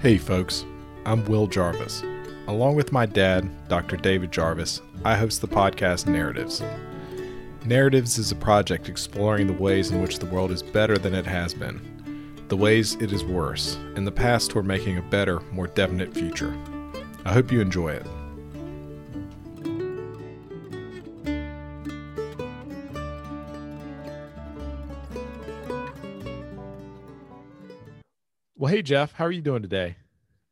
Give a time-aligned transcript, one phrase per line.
[0.00, 0.64] Hey, folks.
[1.04, 2.02] I'm Will Jarvis.
[2.46, 3.98] Along with my dad, Dr.
[3.98, 6.62] David Jarvis, I host the podcast Narratives.
[7.66, 11.26] Narratives is a project exploring the ways in which the world is better than it
[11.26, 11.82] has been,
[12.48, 16.56] the ways it is worse, and the paths toward making a better, more definite future.
[17.26, 18.06] I hope you enjoy it.
[28.80, 29.96] Hey, Geoff, how are you doing today?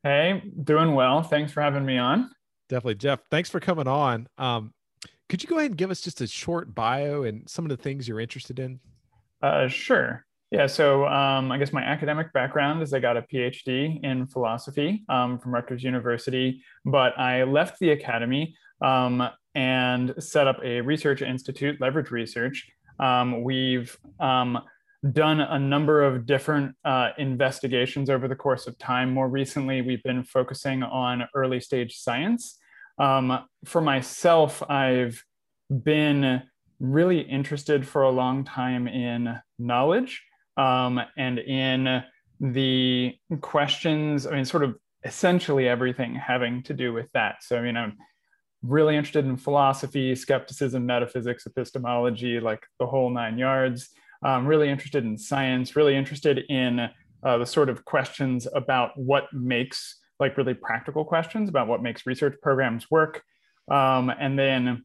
[0.03, 1.23] Hey, doing well.
[1.23, 2.31] Thanks for having me on.
[2.69, 3.21] Definitely, Geoff.
[3.31, 4.29] Thanks for coming on.
[4.37, 4.75] Um,
[5.31, 7.79] could you go ahead and give us just a short bio and some of the
[7.79, 8.81] things you're interested in?
[9.41, 10.27] Uh, sure.
[10.51, 10.67] Yeah.
[10.67, 15.39] So um, I guess my academic background is I got a PhD in philosophy um,
[15.39, 21.81] from Rutgers University, but I left the academy um, and set up a research institute,
[21.81, 22.69] Leverage Research.
[23.01, 24.59] Um, we've um,
[25.13, 29.13] done a number of different uh, investigations over the course of time.
[29.13, 32.59] More recently, we've been focusing on early stage science.
[32.99, 35.23] Um, for myself, I've
[35.71, 36.43] been
[36.81, 40.23] really interested for a long time in knowledge
[40.57, 42.03] um, and in
[42.41, 47.43] the questions, I mean, sort of essentially everything having to do with that.
[47.43, 47.97] So, I mean, I'm
[48.63, 53.91] really interested in philosophy, skepticism, metaphysics, epistemology, like the whole nine yards
[54.23, 56.89] um, really interested in science, really interested in
[57.23, 62.07] uh, the sort of questions about what makes, like really practical questions about what makes
[62.07, 63.23] research programs work.
[63.71, 64.85] Um, and then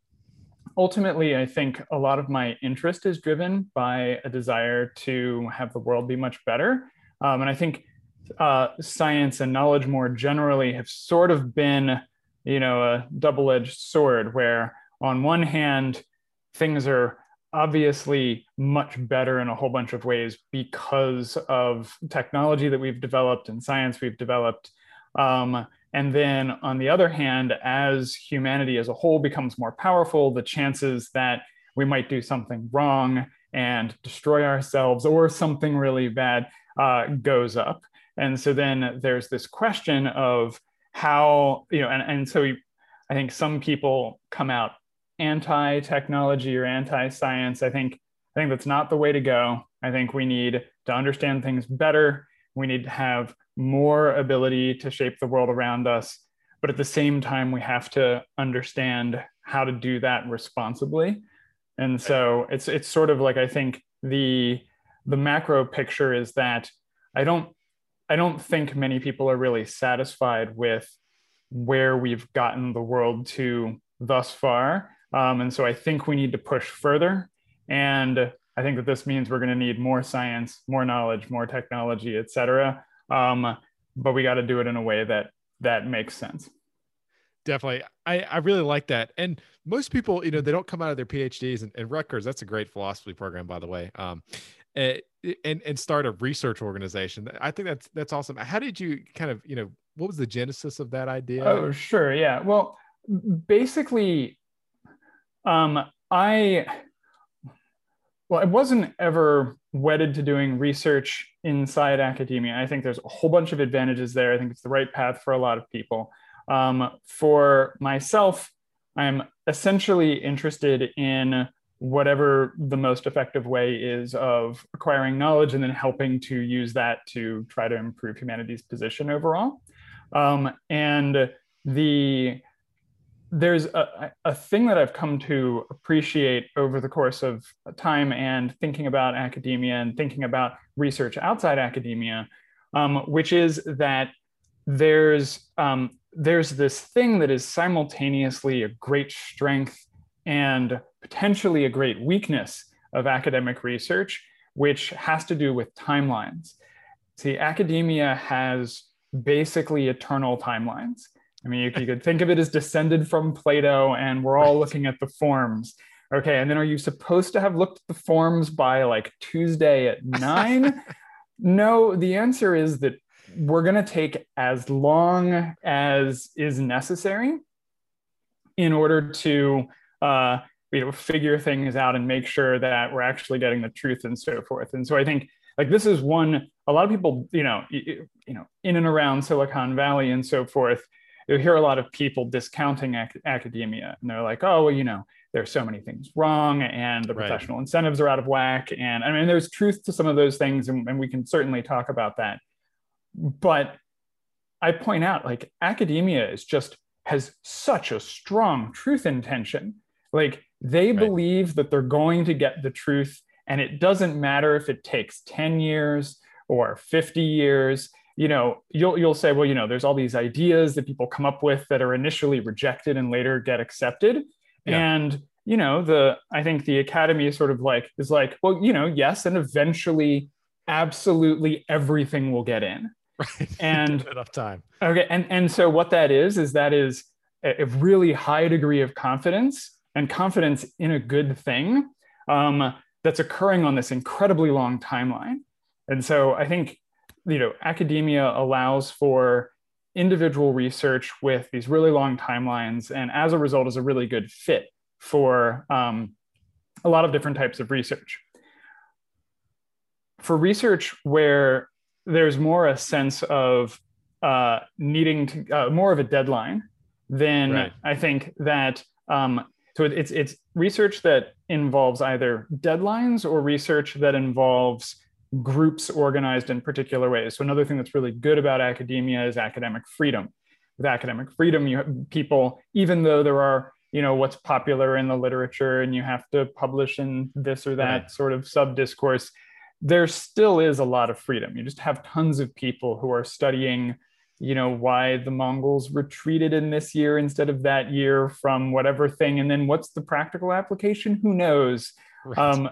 [0.78, 5.74] ultimately, I think a lot of my interest is driven by a desire to have
[5.74, 6.84] the world be much better.
[7.22, 7.86] Um, and I think
[8.40, 12.00] uh, science and knowledge more generally have sort of been,
[12.44, 16.02] you know, a double edged sword where on one hand,
[16.56, 17.18] things are
[17.54, 23.50] obviously much better in a whole bunch of ways because of technology that we've developed
[23.50, 24.72] and science we've developed.
[25.18, 30.32] Um, and then on the other hand, as humanity as a whole becomes more powerful,
[30.32, 31.44] the chances that
[31.76, 36.48] we might do something wrong and destroy ourselves or something really bad
[36.80, 37.84] uh, goes up.
[38.18, 40.60] And so then there's this question of
[40.92, 42.58] how, you know, and, and so we,
[43.10, 44.72] I think some people come out
[45.20, 47.64] anti-technology or anti-science.
[47.64, 48.00] I think
[48.36, 49.62] I think that's not the way to go.
[49.84, 52.28] I think we need to understand things better.
[52.56, 56.18] We need to have more ability to shape the world around us.
[56.62, 61.22] But at the same time, we have to understand how to do that responsibly.
[61.78, 64.62] And so it's it's sort of like I think the
[65.06, 66.72] the macro picture is that
[67.16, 67.50] I don't
[68.10, 70.88] I don't think many people are really satisfied with
[71.50, 74.90] where we've gotten the world to thus far.
[75.14, 77.30] Um, and so I think we need to push further.
[77.70, 81.46] And I think that this means we're going to need more science, more knowledge, more
[81.46, 82.84] technology, et cetera.
[83.10, 83.58] Um,
[83.96, 85.32] but we got to do it in a way that
[85.62, 86.50] that makes sense.
[87.46, 87.84] Definitely.
[88.06, 89.12] I, I really like that.
[89.18, 92.24] And most people, you know, they don't come out of their PhDs and, and Rutgers.
[92.24, 93.92] That's a great philosophy program, by the way.
[93.96, 94.24] Um,
[94.76, 95.02] and,
[95.44, 97.28] and, and start a research organization.
[97.40, 98.38] I think that's, that's awesome.
[98.38, 101.44] How did you kind of, you know, what was the genesis of that idea?
[101.46, 102.14] Oh, sure.
[102.14, 102.40] Yeah.
[102.42, 102.78] Well,
[103.48, 104.38] basically
[105.46, 106.66] um, I
[108.30, 112.56] well, I wasn't ever wedded to doing research inside academia.
[112.56, 114.34] I think there's a whole bunch of advantages there.
[114.34, 116.12] I think it's the right path for a lot of people.
[116.48, 118.52] Um, for myself,
[118.96, 121.48] I'm essentially interested in
[121.80, 127.00] whatever the most effective way is of acquiring knowledge and then helping to use that
[127.10, 129.62] to try to improve humanity's position overall.
[130.14, 131.30] Um, and
[131.66, 132.42] the
[133.36, 137.44] there's a, a thing that I've come to appreciate over the course of
[137.78, 142.30] time and thinking about academia and thinking about research outside academia,
[142.76, 144.12] um, which is that
[144.68, 149.84] there's um, there's this thing that is simultaneously a great strength
[150.28, 154.24] and potentially a great weakness of academic research,
[154.54, 156.54] which has to do with timelines.
[157.18, 158.84] See, academia has
[159.24, 161.02] basically eternal timelines.
[161.46, 164.58] I mean, you, you could think of it as descended from Plato, and we're all
[164.58, 165.76] looking at the forms.
[166.14, 169.88] Okay, and then are you supposed to have looked at the forms by like Tuesday
[169.88, 170.82] at nine?
[171.40, 172.94] no, the answer is that
[173.36, 177.40] we're going to take as long as is necessary
[178.58, 179.66] in order to
[180.02, 180.38] uh,
[180.72, 184.18] you know figure things out and make sure that we're actually getting the truth and
[184.18, 184.74] so forth.
[184.74, 188.08] And so I think like this is one a lot of people you know you,
[188.28, 190.84] you know in and around Silicon Valley and so forth
[191.28, 194.84] you hear a lot of people discounting ac- academia and they're like oh well you
[194.84, 195.04] know
[195.34, 197.62] there's so many things wrong and the professional right.
[197.62, 200.70] incentives are out of whack and i mean there's truth to some of those things
[200.70, 202.40] and, and we can certainly talk about that
[203.16, 203.76] but
[204.64, 209.76] I point out like academia is just has such a strong truth intention.
[210.14, 211.00] Like they right.
[211.00, 215.22] believe that they're going to get the truth, and it doesn't matter if it takes
[215.28, 217.90] 10 years or 50 years.
[218.16, 221.26] You know, you'll you'll say, well, you know, there's all these ideas that people come
[221.26, 224.24] up with that are initially rejected and later get accepted.
[224.66, 224.96] Yeah.
[224.96, 228.64] And you know, the I think the academy is sort of like is like, well,
[228.64, 230.30] you know, yes, and eventually
[230.68, 232.92] absolutely everything will get in.
[233.20, 233.50] Right.
[233.60, 234.64] And enough time.
[234.82, 235.06] Okay.
[235.08, 237.04] And and so what that is is that is
[237.44, 241.90] a really high degree of confidence and confidence in a good thing
[242.28, 242.74] um,
[243.04, 245.38] that's occurring on this incredibly long timeline.
[245.88, 246.78] And so I think
[247.26, 249.52] you know academia allows for
[249.96, 254.32] individual research with these really long timelines, and as a result, is a really good
[254.32, 254.68] fit
[255.00, 256.16] for um,
[256.84, 258.20] a lot of different types of research.
[260.20, 261.70] For research where
[262.06, 263.80] there's more a sense of
[264.22, 266.64] uh, needing to uh, more of a deadline,
[267.10, 267.74] then right.
[267.84, 274.16] I think that um, so it's it's research that involves either deadlines or research that
[274.16, 274.96] involves
[275.42, 277.38] groups organized in particular ways.
[277.38, 280.30] So another thing that's really good about academia is academic freedom.
[280.78, 285.08] With academic freedom, you have people, even though there are you know what's popular in
[285.08, 288.12] the literature and you have to publish in this or that right.
[288.12, 289.32] sort of sub discourse
[289.82, 293.24] there still is a lot of freedom you just have tons of people who are
[293.24, 293.96] studying
[294.40, 299.08] you know why the mongols retreated in this year instead of that year from whatever
[299.08, 301.94] thing and then what's the practical application who knows
[302.26, 302.40] right.
[302.40, 302.68] um,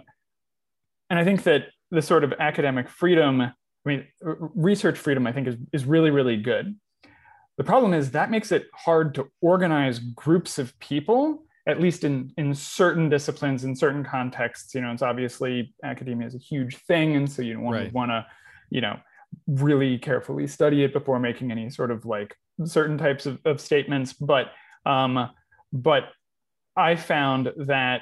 [1.11, 3.51] and i think that the sort of academic freedom i
[3.85, 4.05] mean
[4.55, 6.75] research freedom i think is, is really really good
[7.61, 12.33] the problem is that makes it hard to organize groups of people, at least in,
[12.37, 14.73] in certain disciplines, in certain contexts.
[14.73, 17.15] You know, it's obviously academia is a huge thing.
[17.15, 17.87] And so you want right.
[17.89, 18.25] to want to,
[18.71, 18.99] you know,
[19.45, 22.35] really carefully study it before making any sort of like
[22.65, 24.13] certain types of, of statements.
[24.13, 24.47] But
[24.85, 25.29] um,
[25.71, 26.05] but
[26.75, 28.01] I found that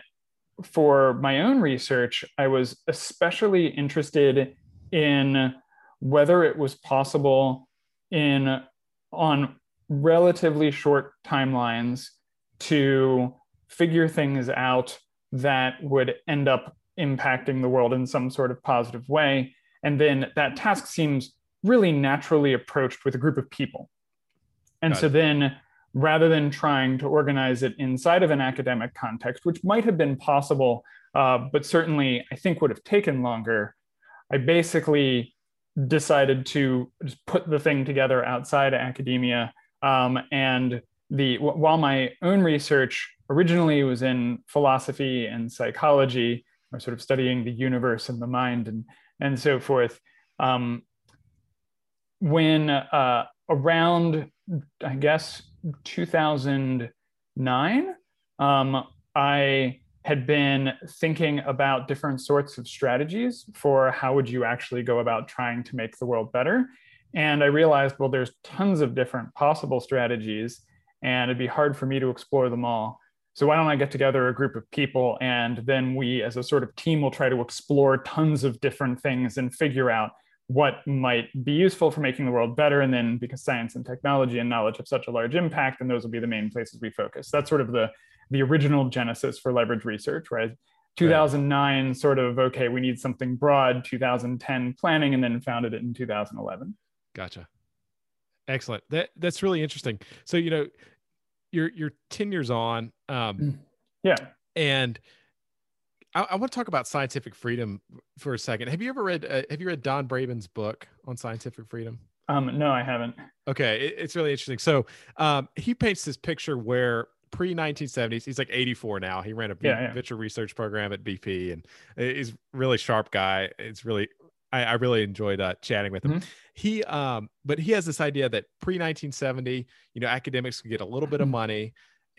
[0.64, 4.56] for my own research, I was especially interested
[4.92, 5.54] in
[6.00, 7.68] whether it was possible
[8.12, 8.62] in
[9.12, 9.56] on
[9.90, 12.08] relatively short timelines
[12.60, 13.34] to
[13.68, 14.98] figure things out
[15.32, 19.56] that would end up impacting the world in some sort of positive way.
[19.84, 21.34] And then that task seems
[21.64, 23.90] really naturally approached with a group of people.
[24.82, 25.14] And Got so it.
[25.14, 25.58] then
[25.94, 30.16] rather than trying to organize it inside of an academic context, which might have been
[30.16, 30.84] possible,
[31.16, 33.76] uh, but certainly I think would have taken longer,
[34.32, 35.34] I basically
[35.88, 39.54] decided to just put the thing together outside of academia.
[39.82, 46.94] Um, and the while my own research originally was in philosophy and psychology, or sort
[46.94, 48.86] of studying the universe and the mind and
[49.20, 50.00] and so forth.
[50.40, 50.84] Um,
[52.20, 54.30] when uh, around,
[54.84, 55.42] I guess,
[55.84, 57.96] 2009,
[58.40, 58.84] um,
[59.16, 65.00] I had been thinking about different sorts of strategies for how would you actually go
[65.00, 66.68] about trying to make the world better.
[67.14, 70.62] And i realized well there's tons of different possible strategies
[71.04, 73.00] and it'd be hard for me to explore them all.
[73.34, 76.44] So why don't i get together a group of people and then we as a
[76.44, 80.12] sort of team will try to explore tons of different things and figure out
[80.50, 84.40] what might be useful for making the world better and then because science and technology
[84.40, 86.90] and knowledge have such a large impact and those will be the main places we
[86.90, 87.90] focus that's sort of the
[88.30, 90.52] the original genesis for leverage research, right?
[90.98, 91.98] 2009 right.
[91.98, 93.86] sort of okay, we need something broad.
[93.86, 96.76] 2010 planning, and then founded it in 2011.
[97.16, 97.48] Gotcha.
[98.48, 98.84] Excellent.
[98.90, 100.00] That that's really interesting.
[100.26, 100.68] So you know,
[101.52, 102.92] you're you're 10 years on.
[103.08, 103.60] Um,
[104.04, 104.16] yeah.
[104.56, 105.00] And
[106.20, 107.82] I, I, want to talk about scientific freedom
[108.18, 108.68] for a second.
[108.70, 112.00] Have you ever read uh, Have you read Don Braben's book on scientific freedom?
[112.28, 113.16] Um, no, I haven't.
[113.48, 114.60] Okay, it, it's really interesting.
[114.60, 114.86] So
[115.18, 118.26] um, he paints this picture where pre 1970s.
[118.26, 119.22] He's like 84 now.
[119.22, 120.16] He ran a yeah, yeah.
[120.16, 123.50] research program at BP, and he's really sharp guy.
[123.58, 124.10] It's really
[124.52, 126.14] I, I really enjoyed uh, chatting with him.
[126.14, 126.30] Mm-hmm.
[126.54, 130.82] He um, but he has this idea that pre 1970, you know, academics could get
[130.82, 131.32] a little bit of mm-hmm.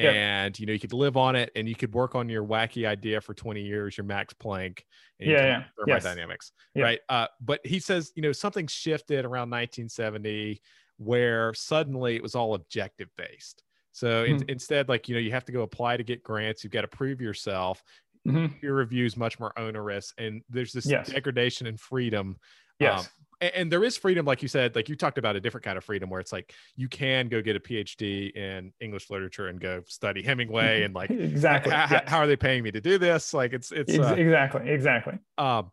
[0.08, 2.86] And you know you could live on it, and you could work on your wacky
[2.86, 4.80] idea for 20 years, your Max Planck,
[5.18, 5.62] and yeah, yeah.
[5.78, 6.82] thermodynamics, yes.
[6.82, 7.00] right?
[7.08, 10.60] Uh, but he says, you know, something shifted around 1970
[10.98, 14.36] where suddenly it was all objective based so mm-hmm.
[14.36, 16.64] in, instead, like, you know, you have to go apply to get grants.
[16.64, 17.82] You've got to prove yourself.
[18.26, 18.58] Mm-hmm.
[18.60, 20.12] Peer review is much more onerous.
[20.18, 21.08] And there's this yes.
[21.08, 22.36] degradation in freedom.
[22.78, 23.00] Yes.
[23.00, 23.06] Um,
[23.40, 25.78] and, and, there is freedom, like you said, like you talked about a different kind
[25.78, 29.60] of freedom where it's like you can go get a PhD in English literature and
[29.60, 32.04] go study Hemingway and like exactly h- yes.
[32.06, 33.32] how are they paying me to do this?
[33.34, 35.18] Like it's it's uh, exactly exactly.
[35.38, 35.70] Um,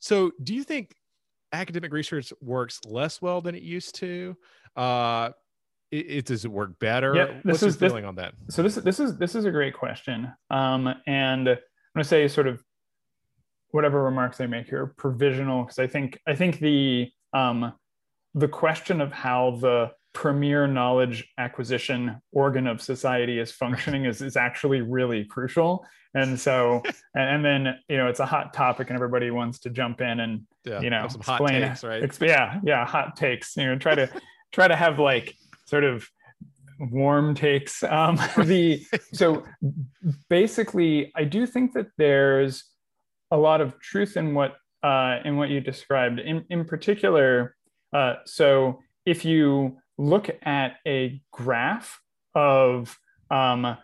[0.00, 0.94] so do you think
[1.52, 4.36] academic research works less well than it used to?
[4.76, 5.30] Uh,
[5.90, 7.14] it, it does it work better?
[7.14, 8.34] Yeah, this What's is your this, feeling on that?
[8.50, 10.32] So this this is this is a great question.
[10.50, 11.56] Um, and I'm
[11.94, 12.62] going to say sort of
[13.76, 17.74] whatever remarks I make here provisional because I think I think the um,
[18.34, 24.34] the question of how the premier knowledge acquisition organ of society is functioning is, is
[24.34, 26.82] actually really crucial and so
[27.14, 30.20] and, and, then you know it's a hot topic and everybody wants to jump in
[30.20, 32.02] and Yeah, you know explain takes, right?
[32.02, 34.08] exp- yeah yeah hot takes you know try to
[34.52, 36.08] try to have like sort of
[36.80, 39.44] warm takes um the so
[40.30, 42.64] basically i do think that there's
[43.30, 47.56] a lot of truth in what uh in what you described in in particular
[47.92, 52.00] uh so if you look at a graph
[52.34, 52.98] of
[53.30, 53.76] um,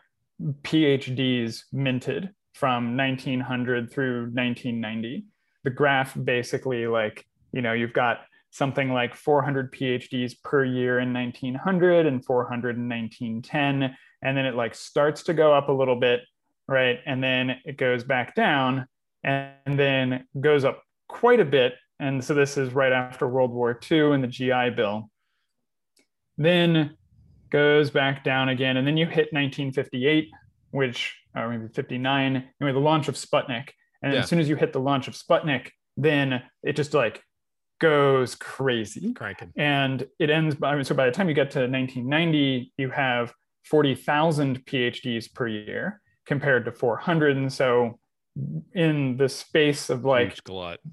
[0.62, 5.24] PhDs minted from 1900 through 1990.
[5.64, 8.20] The graph basically, like, you know, you've got
[8.50, 13.96] something like 400 PhDs per year in 1900 and 400 in 1910.
[14.22, 16.20] And then it like starts to go up a little bit,
[16.68, 16.98] right?
[17.06, 18.86] And then it goes back down
[19.24, 21.74] and then goes up quite a bit.
[22.00, 25.08] And so this is right after World War II and the GI Bill
[26.38, 26.96] then
[27.50, 28.76] goes back down again.
[28.76, 30.30] And then you hit 1958,
[30.70, 33.68] which, or maybe 59, anyway, the launch of Sputnik.
[34.02, 34.20] And Yeah.
[34.20, 37.22] as soon as you hit the launch of Sputnik, then it just like
[37.78, 39.12] goes crazy.
[39.12, 39.52] Cranking.
[39.56, 42.90] And it ends by, I mean, so by the time you get to 1990, you
[42.90, 43.32] have
[43.64, 47.36] 40,000 PhDs per year compared to 400.
[47.36, 47.98] And so
[48.74, 50.38] in the space of like,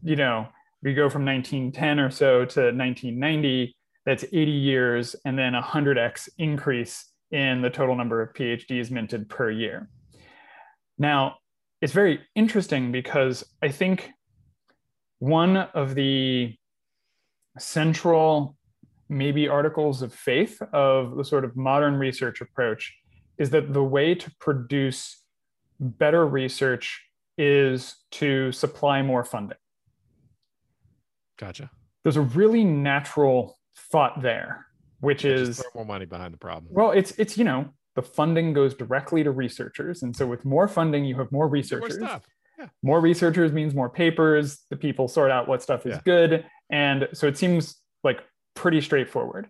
[0.04, 0.48] you know,
[0.82, 6.30] we go from 1910 or so to 1990, that's 80 years and then a 100x
[6.38, 9.90] increase in the total number of PhDs minted per year.
[10.98, 11.36] Now,
[11.82, 14.10] it's very interesting because I think
[15.20, 16.56] one of the
[17.58, 18.58] central,
[19.08, 22.98] maybe articles of faith of the sort of modern research approach
[23.38, 25.24] is that the way to produce
[25.80, 27.09] better research
[27.40, 29.58] is to supply more funding.
[31.38, 31.72] Gotcha.
[32.04, 33.58] There's a really natural
[33.92, 34.66] thought there,
[35.00, 36.74] which Yeah, is more money behind the problem.
[36.74, 40.68] well, it's it's you know the funding goes directly to researchers, and so with more
[40.68, 41.98] funding, you have more researchers.
[42.00, 42.24] More researchers.
[42.58, 42.70] stuff.
[42.84, 44.60] More researchers means more papers.
[44.70, 46.02] The people sort out what stuff is Yeah.
[46.06, 48.22] good, and so it seems like
[48.54, 49.48] pretty straightforward.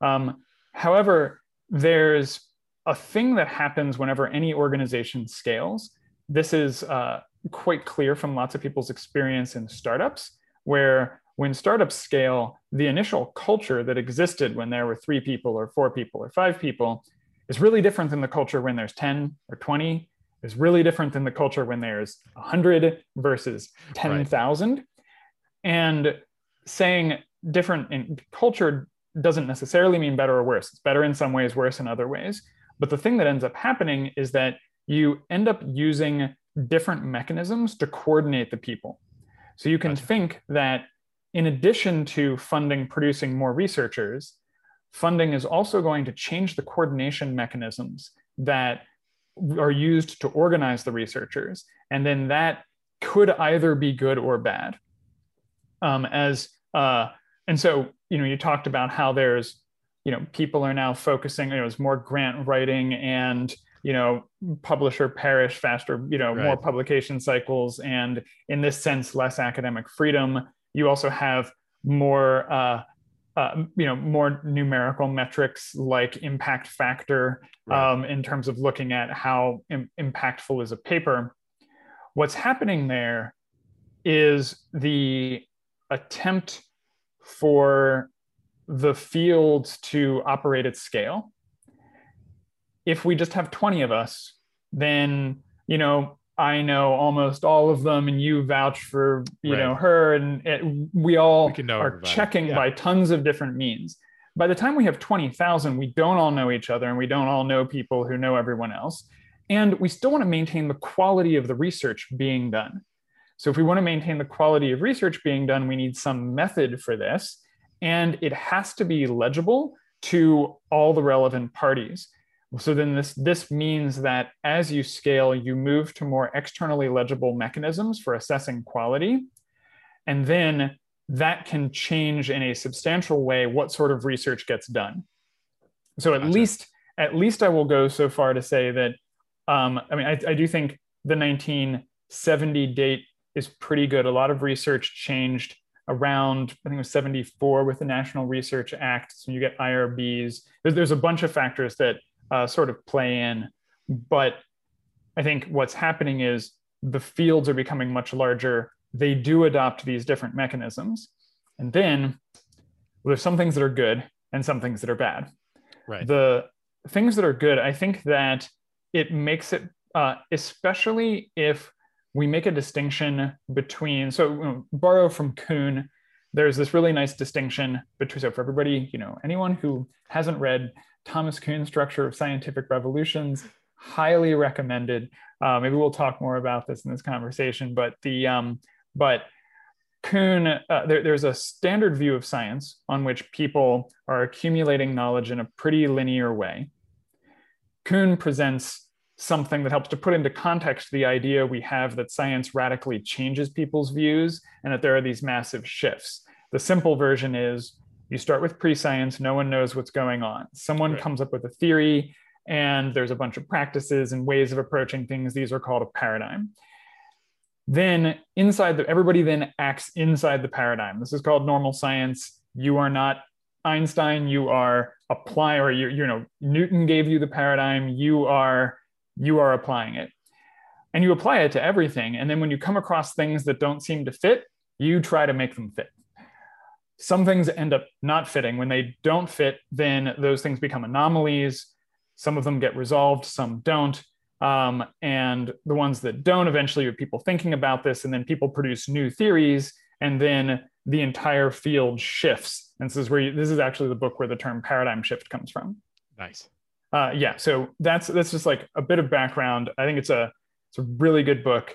[0.00, 0.42] Um,
[0.74, 2.40] however, there's
[2.86, 5.90] a thing that happens whenever any organization scales.
[6.28, 7.20] This is uh,
[7.50, 13.26] quite clear from lots of people's experience in startups, where when startups scale, the initial
[13.26, 17.04] culture that existed when there were three people or four people or five people
[17.48, 20.08] is really different than the culture when there's 10 or 20
[20.42, 24.84] is really different than the culture when there's 100 versus 10,000
[25.64, 26.16] and
[26.66, 27.18] saying
[27.50, 28.88] different in culture
[29.20, 30.70] doesn't necessarily mean better or worse.
[30.70, 32.42] It's better in some ways worse in other ways.
[32.78, 34.56] But the thing that ends up happening is that
[34.86, 36.34] you end up using
[36.68, 39.00] different mechanisms to coordinate the people
[39.56, 40.06] so you can Gotcha.
[40.06, 40.86] think that
[41.34, 44.34] in addition to funding producing more researchers,
[44.92, 48.82] funding is also going to change the coordination mechanisms that
[49.58, 51.64] are used to organize the researchers.
[51.90, 52.64] And then that
[53.00, 54.76] could either be good or bad.
[55.80, 57.08] Um, as uh,
[57.48, 59.60] and so you know, you talked about how there's
[60.04, 61.48] you know people are now focusing.
[61.48, 64.24] You know, there's more grant writing and you know
[64.62, 66.06] publisher perish faster.
[66.10, 70.48] You know, more publication cycles and in this sense less academic freedom.
[70.74, 71.50] You also have
[71.84, 72.50] more.
[72.52, 72.82] Uh,
[73.34, 77.92] uh, you know more numerical metrics like impact factor Right.
[77.92, 81.34] um, in terms of looking at how Im- impactful is a paper.
[82.12, 83.34] What's happening there
[84.04, 85.42] is the
[85.88, 86.60] attempt
[87.24, 88.10] for
[88.68, 91.31] the field to operate at scale.
[92.86, 94.34] If we just have 20 of us,
[94.72, 99.74] then, you know, I know almost all of them and you vouch for, you know,
[99.74, 100.62] her and it,
[100.94, 102.08] we all We are everybody.
[102.14, 102.54] checking Yeah.
[102.56, 103.98] by tons of different means.
[104.34, 107.28] By the time we have 20,000, we don't all know each other and we don't
[107.28, 109.06] all know people who know everyone else.
[109.50, 112.80] And we still want to maintain the quality of the research being done.
[113.36, 116.34] So if we want to maintain the quality of research being done, we need some
[116.34, 117.38] method for this.
[117.82, 122.08] And it has to be legible to all the relevant parties.
[122.58, 127.34] So then this, this means that as you scale, you move to more externally legible
[127.34, 129.24] mechanisms for assessing quality.
[130.06, 130.76] And then
[131.08, 135.04] that can change in a substantial way what sort of research gets done.
[135.98, 136.32] So at Gotcha.
[136.32, 136.66] least,
[136.98, 138.92] at least I will go so far to say that,
[139.48, 143.04] um, I mean, I, I do think the 1970 date
[143.34, 144.04] is pretty good.
[144.04, 145.56] A lot of research changed
[145.88, 149.12] around I think it was 74 with the National Research Act.
[149.16, 150.40] So you get IRBs.
[150.62, 151.96] There's, there's a bunch of factors that
[152.32, 153.48] uh, sort of play in,
[153.88, 154.36] but
[155.16, 158.72] I think what's happening is the fields are becoming much larger.
[158.94, 161.08] They do adopt these different mechanisms,
[161.58, 162.18] and then
[163.04, 165.30] well, there's some things that are good and some things that are bad.
[165.86, 166.06] Right.
[166.06, 166.46] The
[166.88, 168.48] things that are good, I think that
[168.92, 169.62] it makes it,
[169.94, 171.70] uh, especially if
[172.14, 175.88] we make a distinction between, so you know, borrow from Kuhn,
[176.34, 180.72] there's this really nice distinction between, so for everybody, you know, anyone who hasn't read
[181.04, 185.10] Thomas Kuhn's Structure of Scientific Revolutions, highly recommended.
[185.40, 188.60] Uh, maybe we'll talk more about this in this conversation, but the, um,
[188.94, 189.22] but
[190.02, 195.30] Kuhn, uh, there, there's a standard view of science on which people are accumulating knowledge
[195.30, 196.70] in a pretty linear way.
[197.84, 198.88] Kuhn presents
[199.22, 203.48] something that helps to put into context the idea we have that science radically changes
[203.48, 206.22] people's views and that there are these massive shifts.
[206.50, 207.76] The simple version is
[208.10, 210.48] you start with pre science, no one knows what's going on.
[210.52, 211.00] Someone right.
[211.00, 212.16] comes up with a theory,
[212.48, 215.32] and there's a bunch of practices and ways of approaching things.
[215.32, 216.50] These are called a paradigm
[217.68, 222.76] then inside the everybody then acts inside the paradigm this is called normal science you
[222.76, 223.22] are not
[223.64, 228.76] einstein you are apply or you, you know newton gave you the paradigm you are
[229.16, 230.10] you are applying it
[230.94, 233.82] and you apply it to everything and then when you come across things that don't
[233.82, 234.44] seem to fit
[234.78, 235.88] you try to make them fit
[236.98, 241.66] some things end up not fitting when they don't fit then those things become anomalies
[242.16, 244.02] some of them get resolved some don't
[244.42, 248.48] um, and the ones that don't eventually are people thinking about this, and then people
[248.48, 252.72] produce new theories, and then the entire field shifts.
[252.80, 255.30] And this is where you, this is actually the book where the term paradigm shift
[255.30, 255.76] comes from.
[256.18, 256.48] Nice.
[256.92, 259.70] Uh, yeah, so that's that's just like a bit of background.
[259.78, 260.32] I think it's a
[260.70, 261.74] it's a really good book.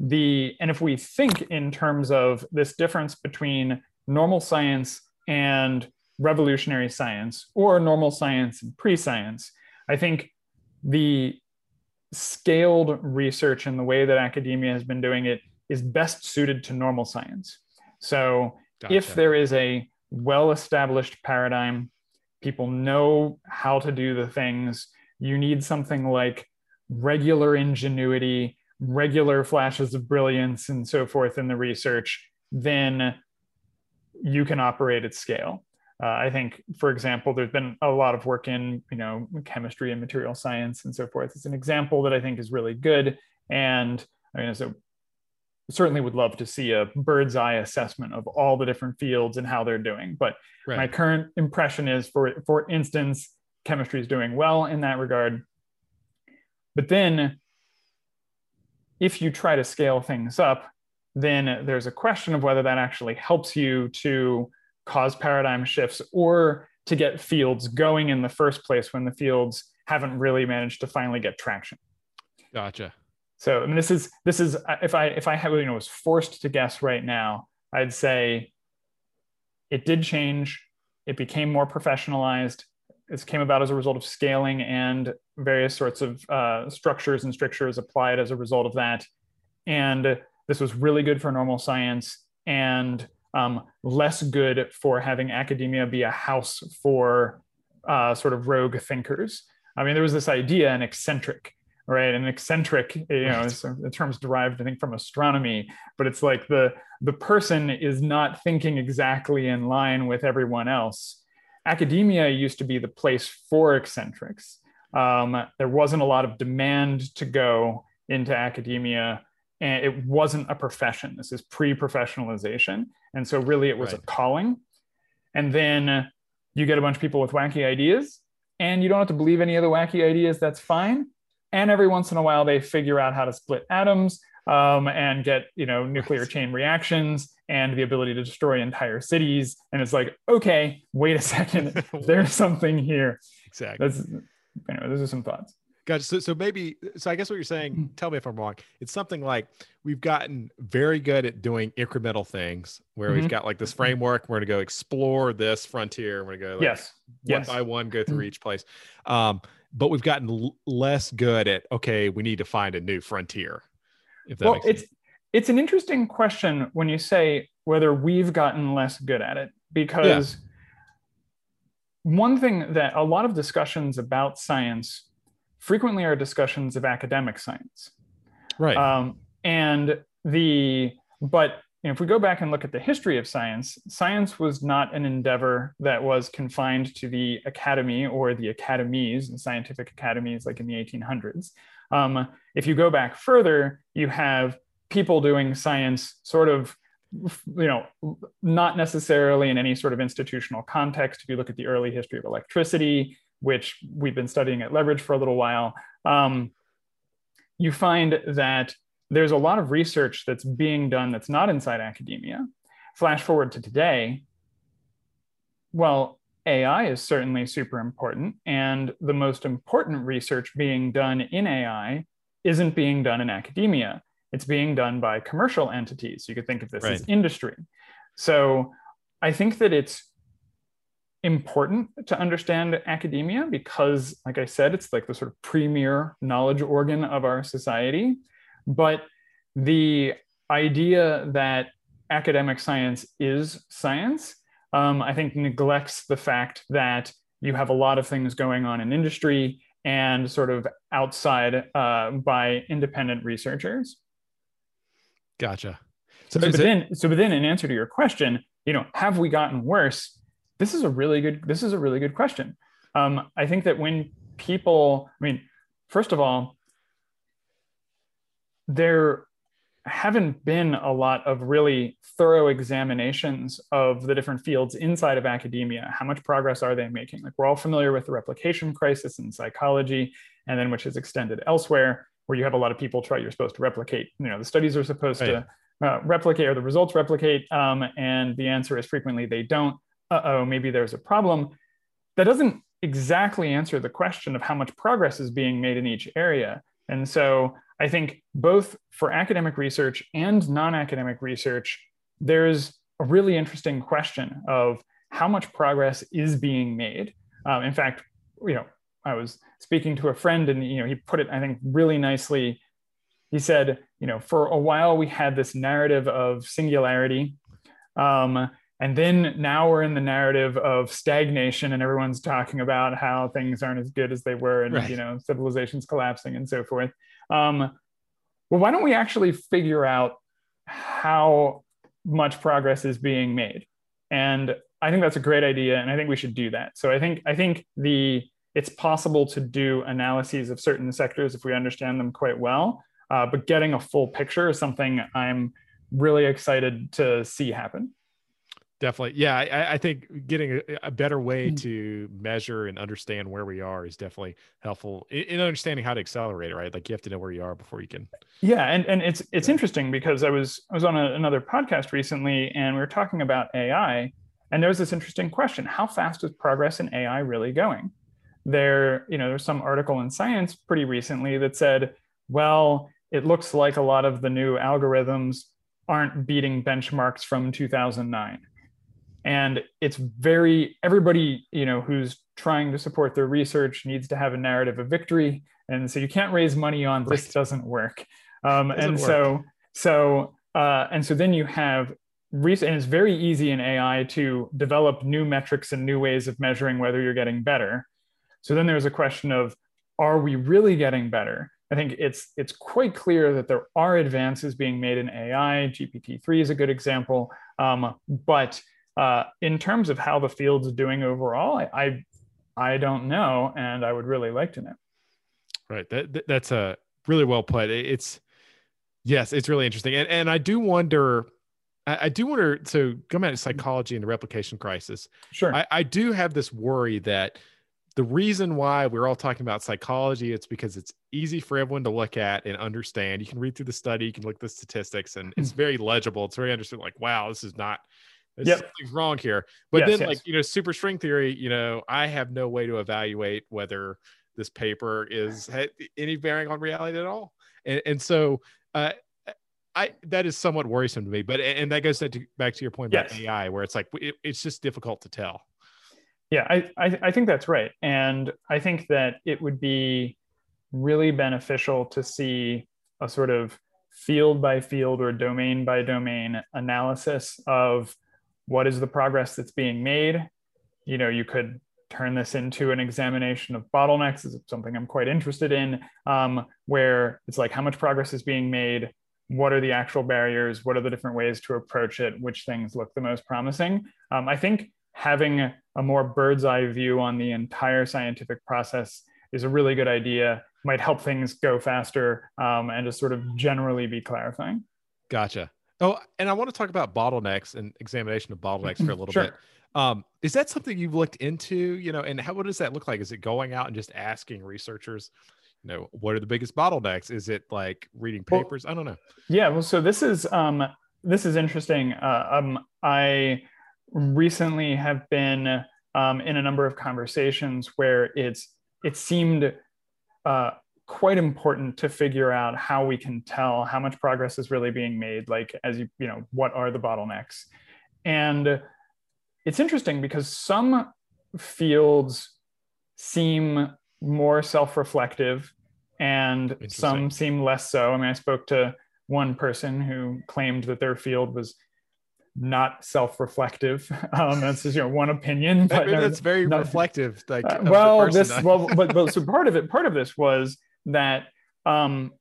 [0.00, 6.90] The and if we think in terms of this difference between normal science and revolutionary
[6.90, 9.52] science, or normal science and pre-science,
[9.88, 10.30] I think
[10.82, 11.38] the
[12.12, 16.72] scaled research and the way that academia has been doing it is best suited to
[16.72, 17.58] normal science.
[18.00, 18.94] So gotcha.
[18.94, 21.90] if there is a well established paradigm,
[22.40, 26.46] people know how to do the things, you need something like
[26.88, 33.14] regular ingenuity, regular flashes of brilliance, and so forth in the research, then
[34.22, 35.64] you can operate at scale.
[36.02, 39.90] Uh, I think, for example, there's been a lot of work in, you know, chemistry
[39.90, 41.32] and material science and so forth.
[41.34, 43.18] It's an example that I think is really good.
[43.50, 44.04] And
[44.36, 44.74] I mean, so
[45.70, 49.46] certainly would love to see a bird's eye assessment of all the different fields and
[49.46, 50.16] how they're doing.
[50.18, 50.76] But right.
[50.76, 55.44] my current impression is, for for instance, chemistry is doing well in that regard.
[56.74, 57.38] But then,
[59.00, 60.70] if you try to scale things up,
[61.14, 64.50] then there's a question of whether that actually helps you to
[64.86, 69.64] cause paradigm shifts or to get fields going in the first place when the fields
[69.86, 71.78] haven't really managed to finally get traction.
[72.54, 72.94] Gotcha.
[73.38, 75.86] So I mean, this is this is if I if I had you know was
[75.86, 78.52] forced to guess right now, I'd say
[79.70, 80.62] it did change.
[81.06, 82.64] It became more professionalized.
[83.08, 87.32] This came about as a result of scaling and various sorts of uh, structures and
[87.32, 89.06] strictures applied as a result of that.
[89.66, 95.86] And this was really good for normal science and um, less good for having academia
[95.86, 97.40] be a house for
[97.86, 99.44] uh, sort of rogue thinkers.
[99.76, 101.54] I mean, there was this idea, an eccentric,
[101.88, 102.14] right?
[102.14, 103.82] An eccentric, you know, right.
[103.82, 108.42] the term's derived, I think, from astronomy, but it's like the the person is not
[108.44, 111.22] thinking exactly in line with everyone else.
[111.64, 114.58] Academia used to be the place for eccentrics.
[114.94, 119.22] Um, there wasn't a lot of demand to go into academia
[119.60, 121.14] and it wasn't a profession.
[121.16, 124.02] This is pre-professionalization, and so really it was right.
[124.02, 124.58] a calling.
[125.34, 126.10] And then
[126.54, 128.20] you get a bunch of people with wacky ideas,
[128.60, 130.38] and you don't have to believe any of the wacky ideas.
[130.38, 131.08] That's fine.
[131.52, 135.24] And every once in a while, they figure out how to split atoms um, and
[135.24, 139.56] get you know nuclear chain reactions and the ability to destroy entire cities.
[139.72, 143.20] And it's like, okay, wait a second, there's something here.
[143.46, 143.86] Exactly.
[143.86, 144.06] That's,
[144.68, 145.54] anyway, those are some thoughts.
[145.86, 146.04] Gotcha.
[146.04, 147.94] So, so maybe, so I guess what you're saying, mm-hmm.
[147.96, 148.56] tell me if I'm wrong.
[148.78, 149.48] It's something like
[149.84, 153.20] we've gotten very good at doing incremental things where mm-hmm.
[153.20, 154.28] we've got like this framework.
[154.28, 156.24] We're going to go explore this frontier.
[156.24, 156.92] We're going to go like yes.
[157.24, 157.48] one yes.
[157.48, 158.24] by one, go through mm-hmm.
[158.24, 158.66] each place.
[159.06, 159.40] Um,
[159.72, 163.62] but we've gotten l- less good at, okay, we need to find a new frontier.
[164.26, 164.84] If that well, it's,
[165.32, 170.36] it's an interesting question when you say whether we've gotten less good at it, because
[172.04, 172.14] yeah.
[172.14, 175.04] one thing that a lot of discussions about science
[175.58, 177.90] frequently are discussions of academic science.
[178.58, 178.76] Right.
[178.76, 183.26] Um, and the, but know, if we go back and look at the history of
[183.26, 189.30] science, science was not an endeavor that was confined to the academy or the academies
[189.30, 191.52] and scientific academies like in the 1800s.
[191.92, 194.58] Um, if you go back further, you have
[194.90, 196.76] people doing science sort of
[197.12, 197.86] you know
[198.42, 202.18] not necessarily in any sort of institutional context if you look at the early history
[202.18, 205.72] of electricity which we've been studying at leverage for a little while
[206.04, 206.50] um,
[207.56, 208.74] you find that
[209.10, 212.46] there's a lot of research that's being done that's not inside academia.
[212.94, 214.22] Flash forward to today,
[215.72, 218.36] well, AI is certainly super important.
[218.46, 222.04] And the most important research being done in AI
[222.44, 226.26] isn't being done in academia, it's being done by commercial entities.
[226.28, 226.92] You could think of this right.
[226.92, 227.54] as industry.
[228.16, 228.72] So
[229.22, 230.04] I think that it's
[231.22, 236.62] important to understand academia because, like I said, it's like the sort of premier knowledge
[236.62, 238.16] organ of our society.
[238.68, 239.00] But
[239.56, 240.12] the
[240.50, 241.68] idea that
[242.10, 244.36] academic science is science,
[244.72, 248.80] um, I think, neglects the fact that you have a lot of things going on
[248.80, 253.96] in industry and sort of outside uh, by independent researchers.
[255.38, 255.80] Gotcha.
[256.28, 258.84] So, so but it- then, so but then, in answer to your question, you know,
[258.94, 260.18] have we gotten worse?
[260.58, 261.42] This is a really good.
[261.46, 262.56] This is a really good question.
[262.94, 265.40] Um, I think that when people, I mean,
[265.88, 266.57] first of all,
[268.68, 269.24] there
[269.86, 275.92] haven't been a lot of really thorough examinations of the different fields inside of academia.
[275.98, 277.22] How much progress are they making?
[277.22, 280.12] Like we're all familiar with the replication crisis in psychology,
[280.46, 283.18] and then which is extended elsewhere, where you have a lot of people try.
[283.18, 284.10] You're supposed to replicate.
[284.18, 285.44] You know, the studies are supposed right.
[285.80, 289.76] to uh, replicate, or the results replicate, um, and the answer is frequently they don't.
[290.10, 291.50] Uh oh, maybe there's a problem.
[292.16, 296.08] That doesn't exactly answer the question of how much progress is being made in each
[296.14, 296.62] area.
[296.88, 301.80] And so I think both for academic research and non academic research,
[302.20, 307.14] there's a really interesting question of how much progress is being made.
[307.46, 308.02] Um, in fact,
[308.46, 308.66] you know,
[309.04, 311.98] I was speaking to a friend and, you know, he put it, I think, really
[311.98, 312.60] nicely.
[313.30, 317.36] He said, you know, for a while we had this narrative of singularity.
[317.96, 323.28] Um, and then now we're in the narrative of stagnation and everyone's talking about how
[323.28, 324.88] things aren't as good as they were and right.
[324.88, 326.92] you know civilization's collapsing and so forth
[327.30, 327.58] um,
[328.50, 330.16] well why don't we actually figure out
[330.66, 331.62] how
[332.04, 333.66] much progress is being made?
[334.10, 336.78] And i think that's a great idea and i think we should do that.
[336.78, 338.22] So i think i think the
[338.54, 342.82] it's possible to do analyses of certain sectors if we understand them quite well.
[343.10, 345.52] Uh, but getting a full picture is something i'm
[345.90, 347.90] really excited to see happen
[348.80, 351.56] definitely yeah I, I, think getting a, a better way mm-hmm.
[351.56, 356.00] to measure and understand where we are is definitely helpful in, in, understanding how to
[356.00, 358.08] accelerate right like you have to know where you are before you can
[358.40, 359.52] yeah and, and it's it's yeah.
[359.52, 363.22] interesting because i was i was on a, another podcast recently and we were talking
[363.22, 364.12] about ai
[364.50, 367.90] and there was this interesting question how fast is progress in ai really going
[368.44, 371.94] there you know there's some article in science pretty recently that said
[372.28, 375.44] well it looks like a lot of the new algorithms
[375.88, 378.38] aren't beating benchmarks from 2009
[379.24, 384.32] and it's very everybody you know who's trying to support their research needs to have
[384.32, 385.42] a narrative of victory.
[385.68, 387.32] And so you can't raise money on this right.
[387.32, 388.06] doesn't work.
[388.44, 389.06] Um, doesn't and work.
[389.06, 389.42] so
[389.74, 391.92] so uh, and so then you have
[392.32, 396.78] and it's very easy in ai to develop new metrics and new ways of measuring
[396.78, 397.86] whether you're getting better.
[398.42, 399.56] So then there's a question of
[399.98, 401.50] are we really getting better?
[401.70, 406.40] I think it's it's quite clear that there are advances being made in ai gpt-3
[406.40, 407.30] is a good example.
[407.58, 408.60] Um, but
[408.98, 412.04] uh, in terms of how the field's doing overall, I,
[412.56, 414.74] I, I don't know, and I would really like to know.
[415.70, 415.88] Right.
[415.90, 417.70] That, that's a really well put.
[417.70, 418.20] It's
[419.04, 421.28] yes, it's really interesting, and and I do wonder.
[421.86, 422.58] I, I do wonder.
[422.64, 425.06] So, come at psychology and the replication crisis.
[425.30, 425.54] Sure.
[425.54, 427.38] I, I do have this worry that
[427.94, 431.90] the reason why we're all talking about psychology it's because it's easy for everyone to
[431.90, 434.48] look at and understand you can read through the study you can look at the
[434.48, 435.56] statistics and it's hmm.
[435.56, 437.80] very legible it's very understood like wow this is not
[438.46, 438.58] yep.
[438.58, 439.46] something's wrong here.
[439.70, 440.08] But yes, then, yes.
[440.08, 443.98] like you know, super string theory, you know, I have no way to evaluate whether
[444.36, 445.50] this paper is
[445.96, 447.32] any bearing on reality at all,
[447.64, 448.40] and and so.
[448.74, 448.92] Uh,
[449.74, 452.72] I, that is somewhat worrisome to me, but and that goes to, back to your
[452.72, 453.20] point about yes.
[453.20, 455.42] AI, where it's like it, it's just difficult to tell.
[456.32, 460.16] Yeah, I, I I think that's right, and I think that it would be
[460.72, 462.66] really beneficial to see
[463.00, 463.56] a sort of
[463.92, 467.94] field by field or domain by domain analysis of
[468.48, 470.28] what is the progress that's being made?
[470.86, 474.24] You know you could turn this into an examination of bottlenecks.
[474.26, 475.80] Is something i'm quite interested in?
[476.06, 478.90] Um, where it's like how much progress is being made?
[479.28, 480.64] What are the actual barriers?
[480.64, 482.14] What are the different ways to approach it?
[482.20, 483.84] Which things look the most promising?
[484.10, 489.44] Um, i think having a more bird's eye view on the entire scientific process is
[489.44, 490.42] a really good idea.
[490.64, 494.64] Might help things go faster um, and just sort of generally be clarifying.
[495.08, 498.94] Gotcha oh and i want to talk about bottlenecks and examination of bottlenecks for a
[498.94, 499.24] little sure.
[499.24, 499.34] bit.
[499.74, 502.88] Um, is that something you've looked into you know and how what does that look
[502.88, 503.00] like?
[503.00, 505.10] Is it going out and just asking researchers
[505.62, 507.10] you know what are the biggest bottlenecks?
[507.10, 508.64] Is it like reading papers?
[508.64, 508.96] Well, i don't know.
[509.28, 510.64] yeah well so this is um
[511.04, 511.92] this is interesting.
[511.92, 513.42] Uh, um i
[513.92, 515.64] recently have been
[515.94, 518.52] um, in a number of conversations where it's
[518.84, 519.52] it seemed
[520.24, 520.50] uh,
[520.88, 524.98] quite important to figure out how we can tell how much progress is really being
[524.98, 527.44] made like as you you know what are the bottlenecks.
[528.04, 528.60] And
[529.44, 530.90] it's interesting because some
[531.36, 532.30] fields
[532.96, 533.70] seem
[534.00, 535.52] more self-reflective
[536.00, 537.92] and some seem less so.
[537.92, 538.74] I mean i spoke to
[539.08, 541.54] one person who claimed that their field was
[542.34, 543.92] not self-reflective.
[544.14, 548.10] Um that's just you know one opinion but that's very not, reflective like uh, well
[548.10, 550.56] this well but, but so part of it part of this was
[550.88, 551.28] that
[551.64, 552.12] um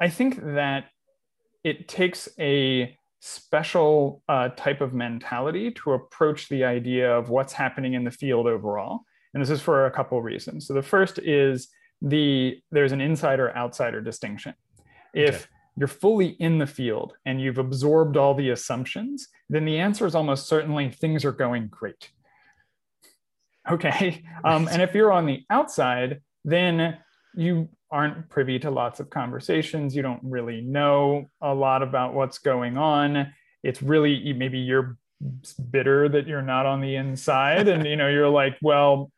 [0.00, 0.86] i think that
[1.64, 7.94] it takes a special uh, type of mentality to approach the idea of what's happening
[7.94, 9.00] in the field overall.
[9.34, 10.66] And this is for a couple of reasons.
[10.66, 11.68] So the first is
[12.02, 14.54] the there's an insider outsider distinction
[15.14, 15.44] if okay.
[15.76, 20.14] you're fully in the field and you've absorbed all the assumptions then the answer is
[20.14, 22.10] almost certainly things are going great.
[23.70, 26.98] Okay um, and if you're on the outside then
[27.34, 29.94] you aren't privy to lots of conversations.
[29.94, 33.32] You don't really know a lot about what's going on.
[33.62, 34.96] It's really maybe you're
[35.70, 39.10] bitter that you're not on the inside and you know you're like well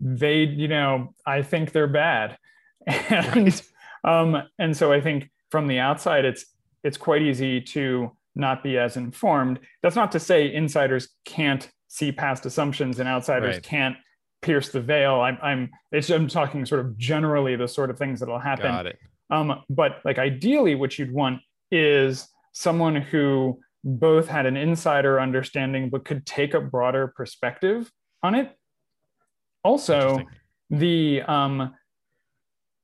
[0.00, 2.38] they you know i think they're bad.
[2.86, 3.62] And
[4.04, 6.46] um and so i think from the outside it's
[6.82, 9.58] it's quite easy to not be as informed.
[9.82, 13.62] That's not to say insiders can't see past assumptions and outsiders right.
[13.62, 13.96] can't
[14.44, 15.22] pierce the veil.
[15.22, 18.70] I'm i'm it's i'm talking sort of generally the sort of things that'll happen.
[18.70, 18.98] Got it.
[19.30, 25.88] um but like ideally what you'd want is someone who both had an insider understanding
[25.88, 27.90] but could take a broader perspective
[28.22, 28.54] on it.
[29.62, 30.20] Also
[30.68, 31.74] the um,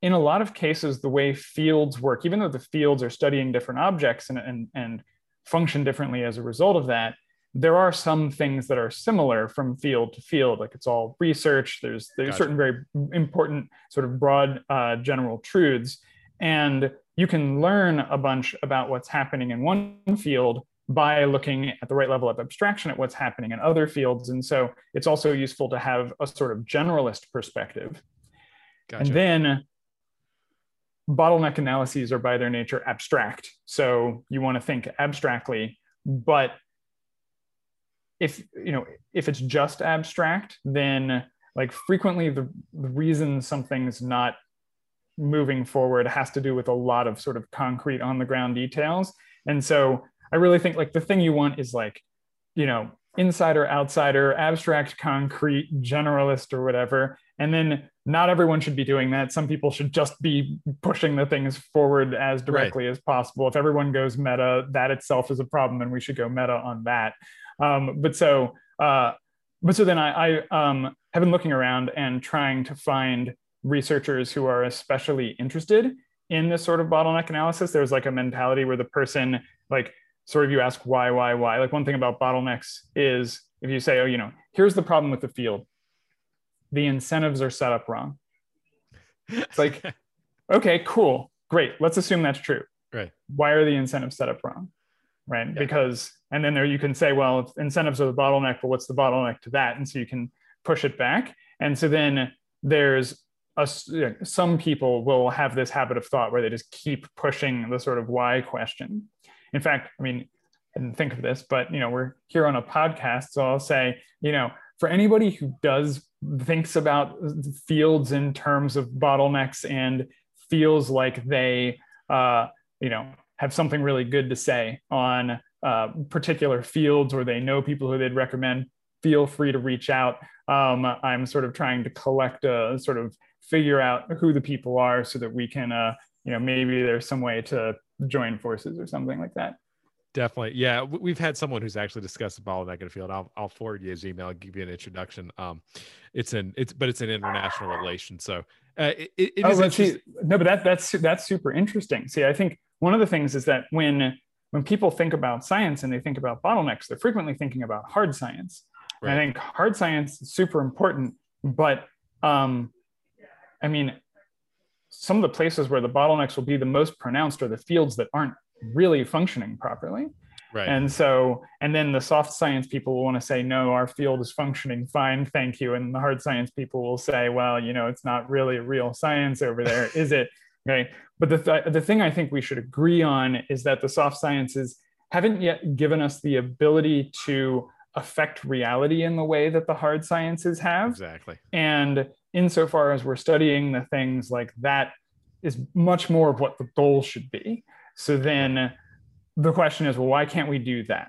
[0.01, 3.53] in a lot of cases the way fields work even though the fields are studying
[3.53, 5.03] different objects and, and, and
[5.45, 7.15] function differently as a result of that
[7.55, 11.81] there are some things that are similar from field to field like it's all research
[11.83, 12.39] there's there's gotcha.
[12.45, 15.99] certain very important sort of broad uh, general truths
[16.41, 21.89] and you can learn a bunch about what's happening in one field by looking at
[21.89, 24.31] the right level of abstraction at what's happening in other fields.
[24.31, 28.03] And so it's also useful to have a sort of generalist perspective.
[28.89, 29.05] Gotcha.
[29.05, 29.65] And then
[31.09, 33.51] bottleneck analyses are by their nature abstract.
[33.67, 36.53] So you want to think abstractly, but
[38.21, 41.25] if you know if it's just abstract, then
[41.57, 44.37] like frequently the, the reason something's not
[45.19, 48.55] moving forward has to do with a lot of sort of concrete on the ground
[48.55, 49.13] details.
[49.47, 52.01] And so I really think like the thing you want is like,
[52.55, 57.19] you know, insider, outsider, abstract, concrete, generalist, or whatever.
[57.39, 59.33] And then not everyone should be doing that.
[59.33, 62.91] Some people should just be pushing the things forward as directly right.
[62.91, 63.49] as possible.
[63.49, 66.85] If everyone goes meta, that itself is a problem, and we should go meta on
[66.85, 67.15] that.
[67.61, 69.13] Um, but so, uh,
[69.63, 74.33] but so then I, I um, have been looking around and trying to find researchers
[74.33, 75.95] who are especially interested
[76.31, 77.73] in this sort of bottleneck analysis.
[77.73, 79.93] There's like a mentality where the person like
[80.25, 81.59] sort of you ask why, why, why.
[81.59, 85.11] Like one thing about bottlenecks is if you say, oh, you know, here's the problem
[85.11, 85.67] with the field,
[86.73, 88.19] the incentives are set up wrong.
[89.29, 89.83] It's like,
[90.53, 91.75] okay, cool, great.
[91.81, 92.63] Let's assume that's true.
[92.93, 93.11] Right.
[93.35, 94.71] Why are the incentives set up wrong?
[95.27, 95.47] Right.
[95.47, 95.59] Yeah.
[95.59, 98.95] Because, and then there you can say, well, incentives are the bottleneck, but what's the
[98.95, 99.77] bottleneck to that?
[99.77, 100.31] And so you can
[100.65, 101.35] push it back.
[101.61, 103.23] And so then there's
[103.57, 103.67] a,
[104.23, 107.99] some people will have this habit of thought where they just keep pushing the sort
[107.99, 109.09] of why question
[109.53, 110.29] in fact, I mean,
[110.77, 113.59] I didn't think of this, but you know, we're here on a podcast, so I'll
[113.59, 116.07] say, you know, for anybody who does
[116.41, 117.17] thinks about
[117.67, 120.07] fields in terms of bottlenecks and
[120.49, 122.49] feels like they, uh,
[122.81, 127.63] you know, have something really good to say on uh, particular fields or they know
[127.63, 128.67] people who they'd recommend,
[129.03, 130.17] feel free to reach out.
[130.49, 134.79] Um, I'm sort of trying to collect a sort of figure out who the people
[134.79, 135.95] are so that we can, uh,
[136.25, 137.75] you know, maybe there's some way to
[138.07, 139.55] join forces or something like that.
[140.13, 140.55] Definitely.
[140.57, 140.83] Yeah.
[140.83, 143.11] We've had someone who's actually discussed the ball in the field.
[143.11, 144.27] I'll, I'll forward you his email.
[144.27, 145.31] I'll give you an introduction.
[145.39, 145.63] Um,
[146.15, 148.19] it's an, it's, but it's an international relation.
[148.19, 148.43] So,
[148.77, 152.09] uh, it, it oh, see, no, but that, that's, that's super interesting.
[152.09, 154.19] See, I think one of the things is that when
[154.51, 158.15] when people think about science and they think about bottlenecks, they're frequently thinking about hard
[158.15, 158.65] science.
[159.03, 159.15] Right.
[159.15, 161.87] I think hard science is super important, but
[162.23, 162.73] um,
[163.63, 163.93] I mean,
[164.91, 167.97] some of the places where the bottlenecks will be the most pronounced are the fields
[167.97, 168.35] that aren't
[168.75, 170.09] really functioning properly.
[170.53, 170.69] Right.
[170.69, 174.21] And so, and then the soft science people will want to say, no, our field
[174.21, 175.75] is functioning fine, thank you.
[175.75, 179.43] And the hard science people will say, well, you know, it's not really real science
[179.43, 180.29] over there, is it?
[180.69, 180.91] Okay.
[181.19, 184.19] But the, th- the thing I think we should agree on is that the soft
[184.19, 184.79] sciences
[185.13, 190.05] haven't yet given us the ability to affect reality in the way that the hard
[190.05, 190.91] sciences have.
[190.91, 191.37] Exactly.
[191.53, 194.93] And insofar as we're studying the things like that
[195.43, 197.65] is much more of what the goal should be.
[197.97, 198.73] So then
[199.37, 201.09] the question is, well, why can't we do that?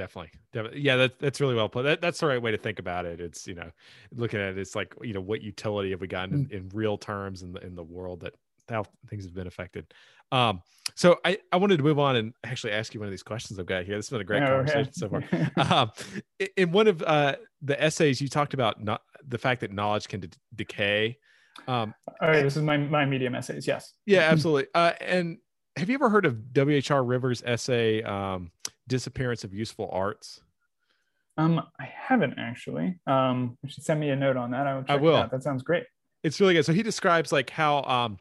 [0.00, 0.30] Definitely.
[0.54, 0.80] Definitely.
[0.80, 1.82] Yeah, that, that's really well put.
[1.82, 3.20] That, that's the right way to think about it.
[3.20, 3.70] It's, you know,
[4.16, 6.52] looking at it, it's like, you know, what utility have we gotten in, mm.
[6.52, 8.32] in real terms in the, in the world that
[8.70, 9.92] how things have been affected.
[10.32, 10.62] Um,
[10.94, 13.58] so I, I wanted to move on and actually ask you one of these questions
[13.58, 13.96] I've got here.
[13.96, 15.22] This has been a great oh, conversation so far.
[15.70, 15.90] um,
[16.56, 20.20] in one of uh, the essays, you talked about not the fact that knowledge can
[20.20, 21.18] de- decay.
[21.68, 23.66] Um, oh, this is my, my medium essays.
[23.66, 23.92] Yes.
[24.06, 24.68] Yeah, absolutely.
[24.74, 25.38] Uh, and
[25.76, 27.04] have you ever heard of W.H.R.
[27.04, 28.50] Rivers' essay, um,
[28.90, 30.42] Disappearance of Useful Arts?
[31.38, 32.98] Um, I haven't actually.
[33.06, 34.66] Um, you should send me a note on that.
[34.66, 34.84] I will.
[34.88, 35.28] I will.
[35.30, 35.84] That sounds great.
[36.24, 36.66] It's really good.
[36.66, 38.18] So he describes like how um,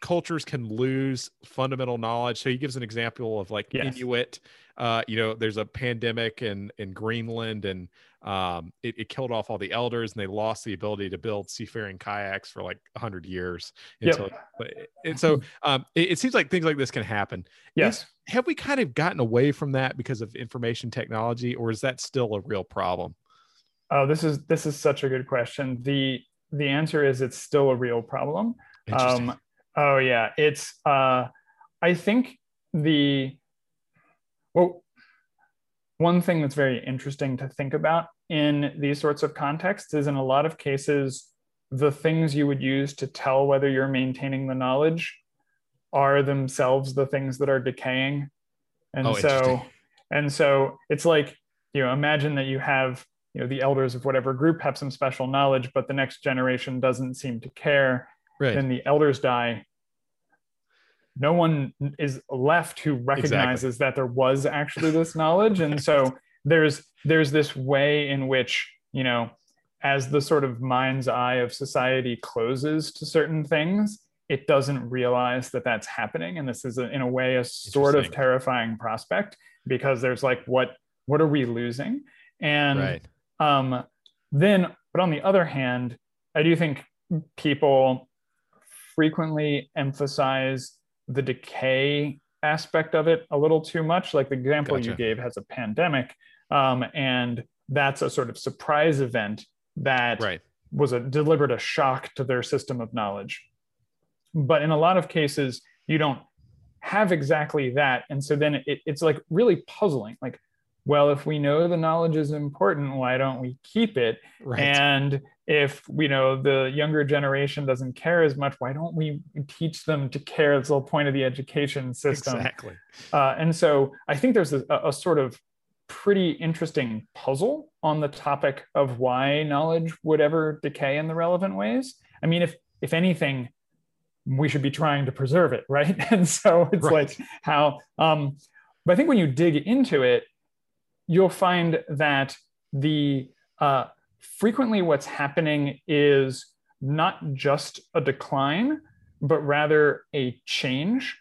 [0.00, 2.42] cultures can lose fundamental knowledge.
[2.42, 3.96] So he gives an example of like yes.
[3.96, 4.40] Inuit.
[4.80, 7.88] Uh, you know, there's a pandemic in in Greenland, and
[8.22, 11.50] um, it, it, killed off all the elders, and they lost the ability to build
[11.50, 13.74] seafaring kayaks for like hundred years.
[14.00, 14.88] Until, yep.
[15.04, 17.46] and so um, it, it, seems like things like this can happen.
[17.74, 18.06] Yes.
[18.28, 22.00] have we kind of gotten away from that because of information technology, or is that
[22.00, 23.14] still a real problem?
[23.90, 25.78] Oh, this is this is such a good question.
[25.82, 26.20] the
[26.52, 28.54] The answer is it's still a real problem.
[28.90, 29.38] Um,
[29.76, 30.74] Oh yeah, it's.
[30.84, 31.28] Uh,
[31.82, 32.38] I think
[32.72, 33.36] the
[34.54, 34.82] well,
[35.98, 40.14] one thing that's very interesting to think about in these sorts of contexts is in
[40.14, 41.26] a lot of cases
[41.70, 45.16] the things you would use to tell whether you're maintaining the knowledge
[45.92, 48.28] are themselves the things that are decaying.
[48.94, 49.62] And oh, so
[50.10, 51.36] and so it's like
[51.74, 54.90] you know imagine that you have you know the elders of whatever group have some
[54.90, 58.08] special knowledge but the next generation doesn't seem to care
[58.40, 58.54] right.
[58.54, 59.64] then the elders die
[61.18, 63.86] no one is left who recognizes exactly.
[63.86, 69.04] that there was actually this knowledge and so there's there's this way in which you
[69.04, 69.30] know
[69.82, 75.50] as the sort of mind's eye of society closes to certain things it doesn't realize
[75.50, 79.36] that that's happening and this is a, in a way a sort of terrifying prospect
[79.66, 82.02] because there's like what what are we losing
[82.40, 83.02] and right.
[83.40, 83.84] um,
[84.32, 85.96] then but on the other hand
[86.34, 86.84] i do think
[87.36, 88.08] people
[88.94, 90.72] frequently emphasize
[91.10, 94.14] the decay aspect of it a little too much.
[94.14, 94.90] Like the example gotcha.
[94.90, 96.14] you gave has a pandemic,
[96.50, 99.44] um, and that's a sort of surprise event
[99.76, 100.40] that right.
[100.72, 103.42] was a delivered a shock to their system of knowledge.
[104.34, 106.20] But in a lot of cases, you don't
[106.80, 110.16] have exactly that, and so then it, it's like really puzzling.
[110.22, 110.38] Like
[110.84, 114.18] well, if we know the knowledge is important, why don't we keep it?
[114.42, 114.60] Right.
[114.60, 119.84] And if you know the younger generation doesn't care as much, why don't we teach
[119.84, 120.56] them to care?
[120.56, 122.36] That's the whole point of the education system.
[122.36, 122.74] Exactly.
[123.12, 125.38] Uh, and so I think there's a, a sort of
[125.88, 131.56] pretty interesting puzzle on the topic of why knowledge would ever decay in the relevant
[131.56, 131.96] ways.
[132.22, 133.48] I mean, if if anything,
[134.24, 135.96] we should be trying to preserve it, right?
[136.12, 137.08] And so it's right.
[137.08, 137.78] like how.
[137.98, 138.36] Um,
[138.86, 140.24] but I think when you dig into it,
[141.10, 142.36] you'll find that
[142.72, 143.28] the
[143.60, 143.86] uh,
[144.20, 146.46] frequently what's happening is
[146.80, 148.80] not just a decline,
[149.20, 151.18] but rather a change.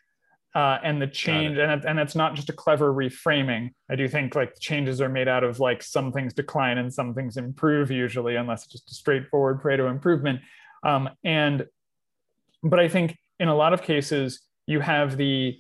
[0.54, 3.72] Uh, and the change, and, and it's not just a clever reframing.
[3.90, 7.16] I do think like changes are made out of like some things decline and some
[7.16, 10.42] things improve usually, unless it's just a straightforward Pareto improvement.
[10.84, 11.66] Um, and,
[12.62, 15.58] but I think in a lot of cases, you have the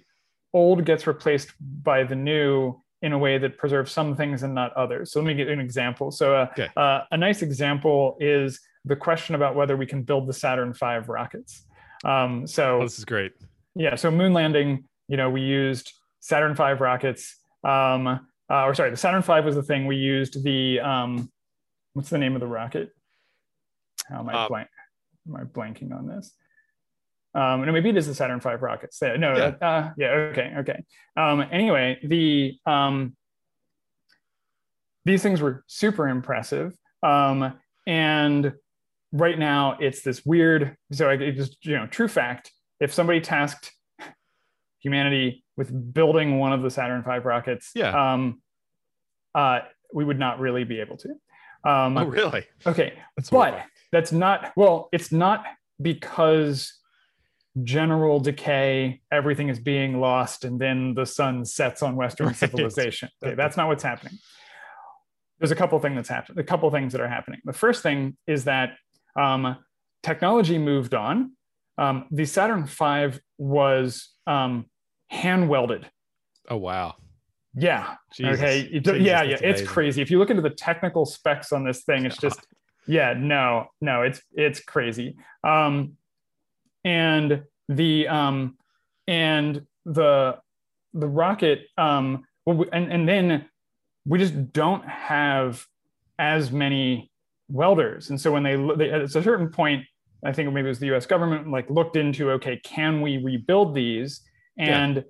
[0.53, 4.74] old gets replaced by the new in a way that preserves some things and not
[4.74, 5.12] others.
[5.12, 6.12] So let me give you an example.
[6.12, 6.68] So uh, okay.
[6.76, 11.00] uh, a nice example is the question about whether we can build the Saturn V
[11.08, 11.66] rockets.
[12.04, 13.34] Um, so oh, this is great.
[13.76, 13.95] Yeah.
[13.95, 17.38] So moon landing, you know, we used Saturn V rockets.
[17.64, 18.08] Um,
[18.52, 20.43] uh, or sorry, the Saturn V was the thing we used.
[20.43, 21.32] The um,
[21.93, 22.89] what's the name of the rocket?
[24.08, 24.68] How am I uh, blank?
[25.28, 26.34] Am I blanking on this?
[27.36, 29.01] Um, and maybe it is the Saturn V rockets.
[29.01, 30.84] No, yeah, uh, yeah okay, okay.
[31.15, 33.15] Um, anyway, the um,
[35.05, 36.73] these things were super impressive,
[37.03, 37.53] um,
[37.86, 38.53] and
[39.11, 40.75] right now it's this weird.
[40.91, 42.51] So I just you know, true fact.
[42.80, 43.71] If somebody tasked
[44.80, 48.13] humanity with building one of the Saturn V rockets, Yeah.
[48.13, 48.41] um,
[49.36, 49.59] uh,
[49.93, 51.09] we would not really be able to.
[51.69, 52.45] Um, Oh, really?
[52.65, 54.88] Okay, That's but that's not well.
[54.93, 55.43] It's not
[55.82, 56.78] because
[57.64, 62.36] general decay, everything is being lost, and then the sun sets on Western Right.
[62.36, 63.10] civilization.
[63.24, 64.14] Okay, that's not what's happening.
[65.39, 66.39] There's a couple things that's happening.
[66.39, 67.39] A couple things that are happening.
[67.45, 68.72] The first thing is that
[69.16, 69.58] um,
[70.04, 71.34] technology moved on.
[71.78, 74.66] Um, the Saturn V was um,
[75.08, 75.89] hand welded.
[76.50, 76.95] Oh, wow.
[77.56, 78.39] Yeah, Jesus.
[78.39, 78.70] Okay.
[78.70, 79.38] Jesus, yeah, yeah.
[79.41, 80.02] It's crazy.
[80.02, 82.39] If you look into the technical specs on this thing, it's just
[82.88, 85.18] yeah, no, no, it's it's crazy.
[85.43, 85.97] Um
[86.84, 88.57] and the um
[89.07, 90.38] and the
[90.93, 93.45] the rocket um well, we- and and then
[94.05, 95.65] we just don't have
[96.17, 97.11] as many
[97.49, 98.09] welders.
[98.09, 99.86] And so when they, they at a certain point,
[100.23, 103.75] I think maybe it was the US government like looked into okay, can we rebuild
[103.75, 104.21] these?
[104.57, 104.84] Yeah.
[104.84, 105.05] And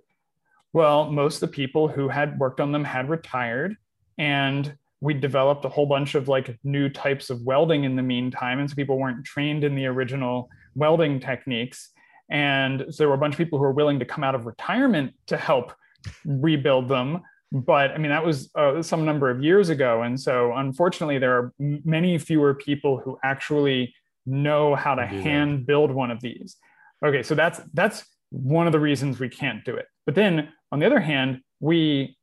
[0.73, 3.75] well, most of the people who had worked on them had retired,
[4.17, 8.59] and we developed a whole bunch of like new types of welding in the meantime.
[8.59, 11.91] And so people weren't trained in the original welding techniques.
[12.29, 14.45] And so there were a bunch of people who were willing to come out of
[14.45, 15.73] retirement to help
[16.25, 17.21] rebuild them.
[17.51, 20.03] But I mean, that was uh, some number of years ago.
[20.03, 23.93] And so unfortunately, there are many fewer people who actually
[24.25, 25.21] know how to that.
[25.21, 26.57] hand build one of these.
[27.03, 29.87] Okay, so that's that's one of the reasons we can't do it.
[30.05, 32.17] But then on the other hand, we,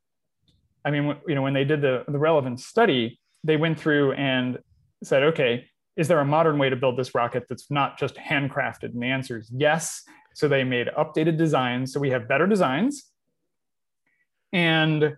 [0.85, 4.59] I mean, you know, when they did the the relevant study, they went through and
[5.03, 5.67] said, okay,
[5.97, 8.93] is there a modern way to build this rocket that's not just handcrafted?
[8.93, 10.03] And the answer is yes.
[10.35, 11.93] So they made updated designs.
[11.93, 13.11] So we have better designs.
[14.53, 15.17] And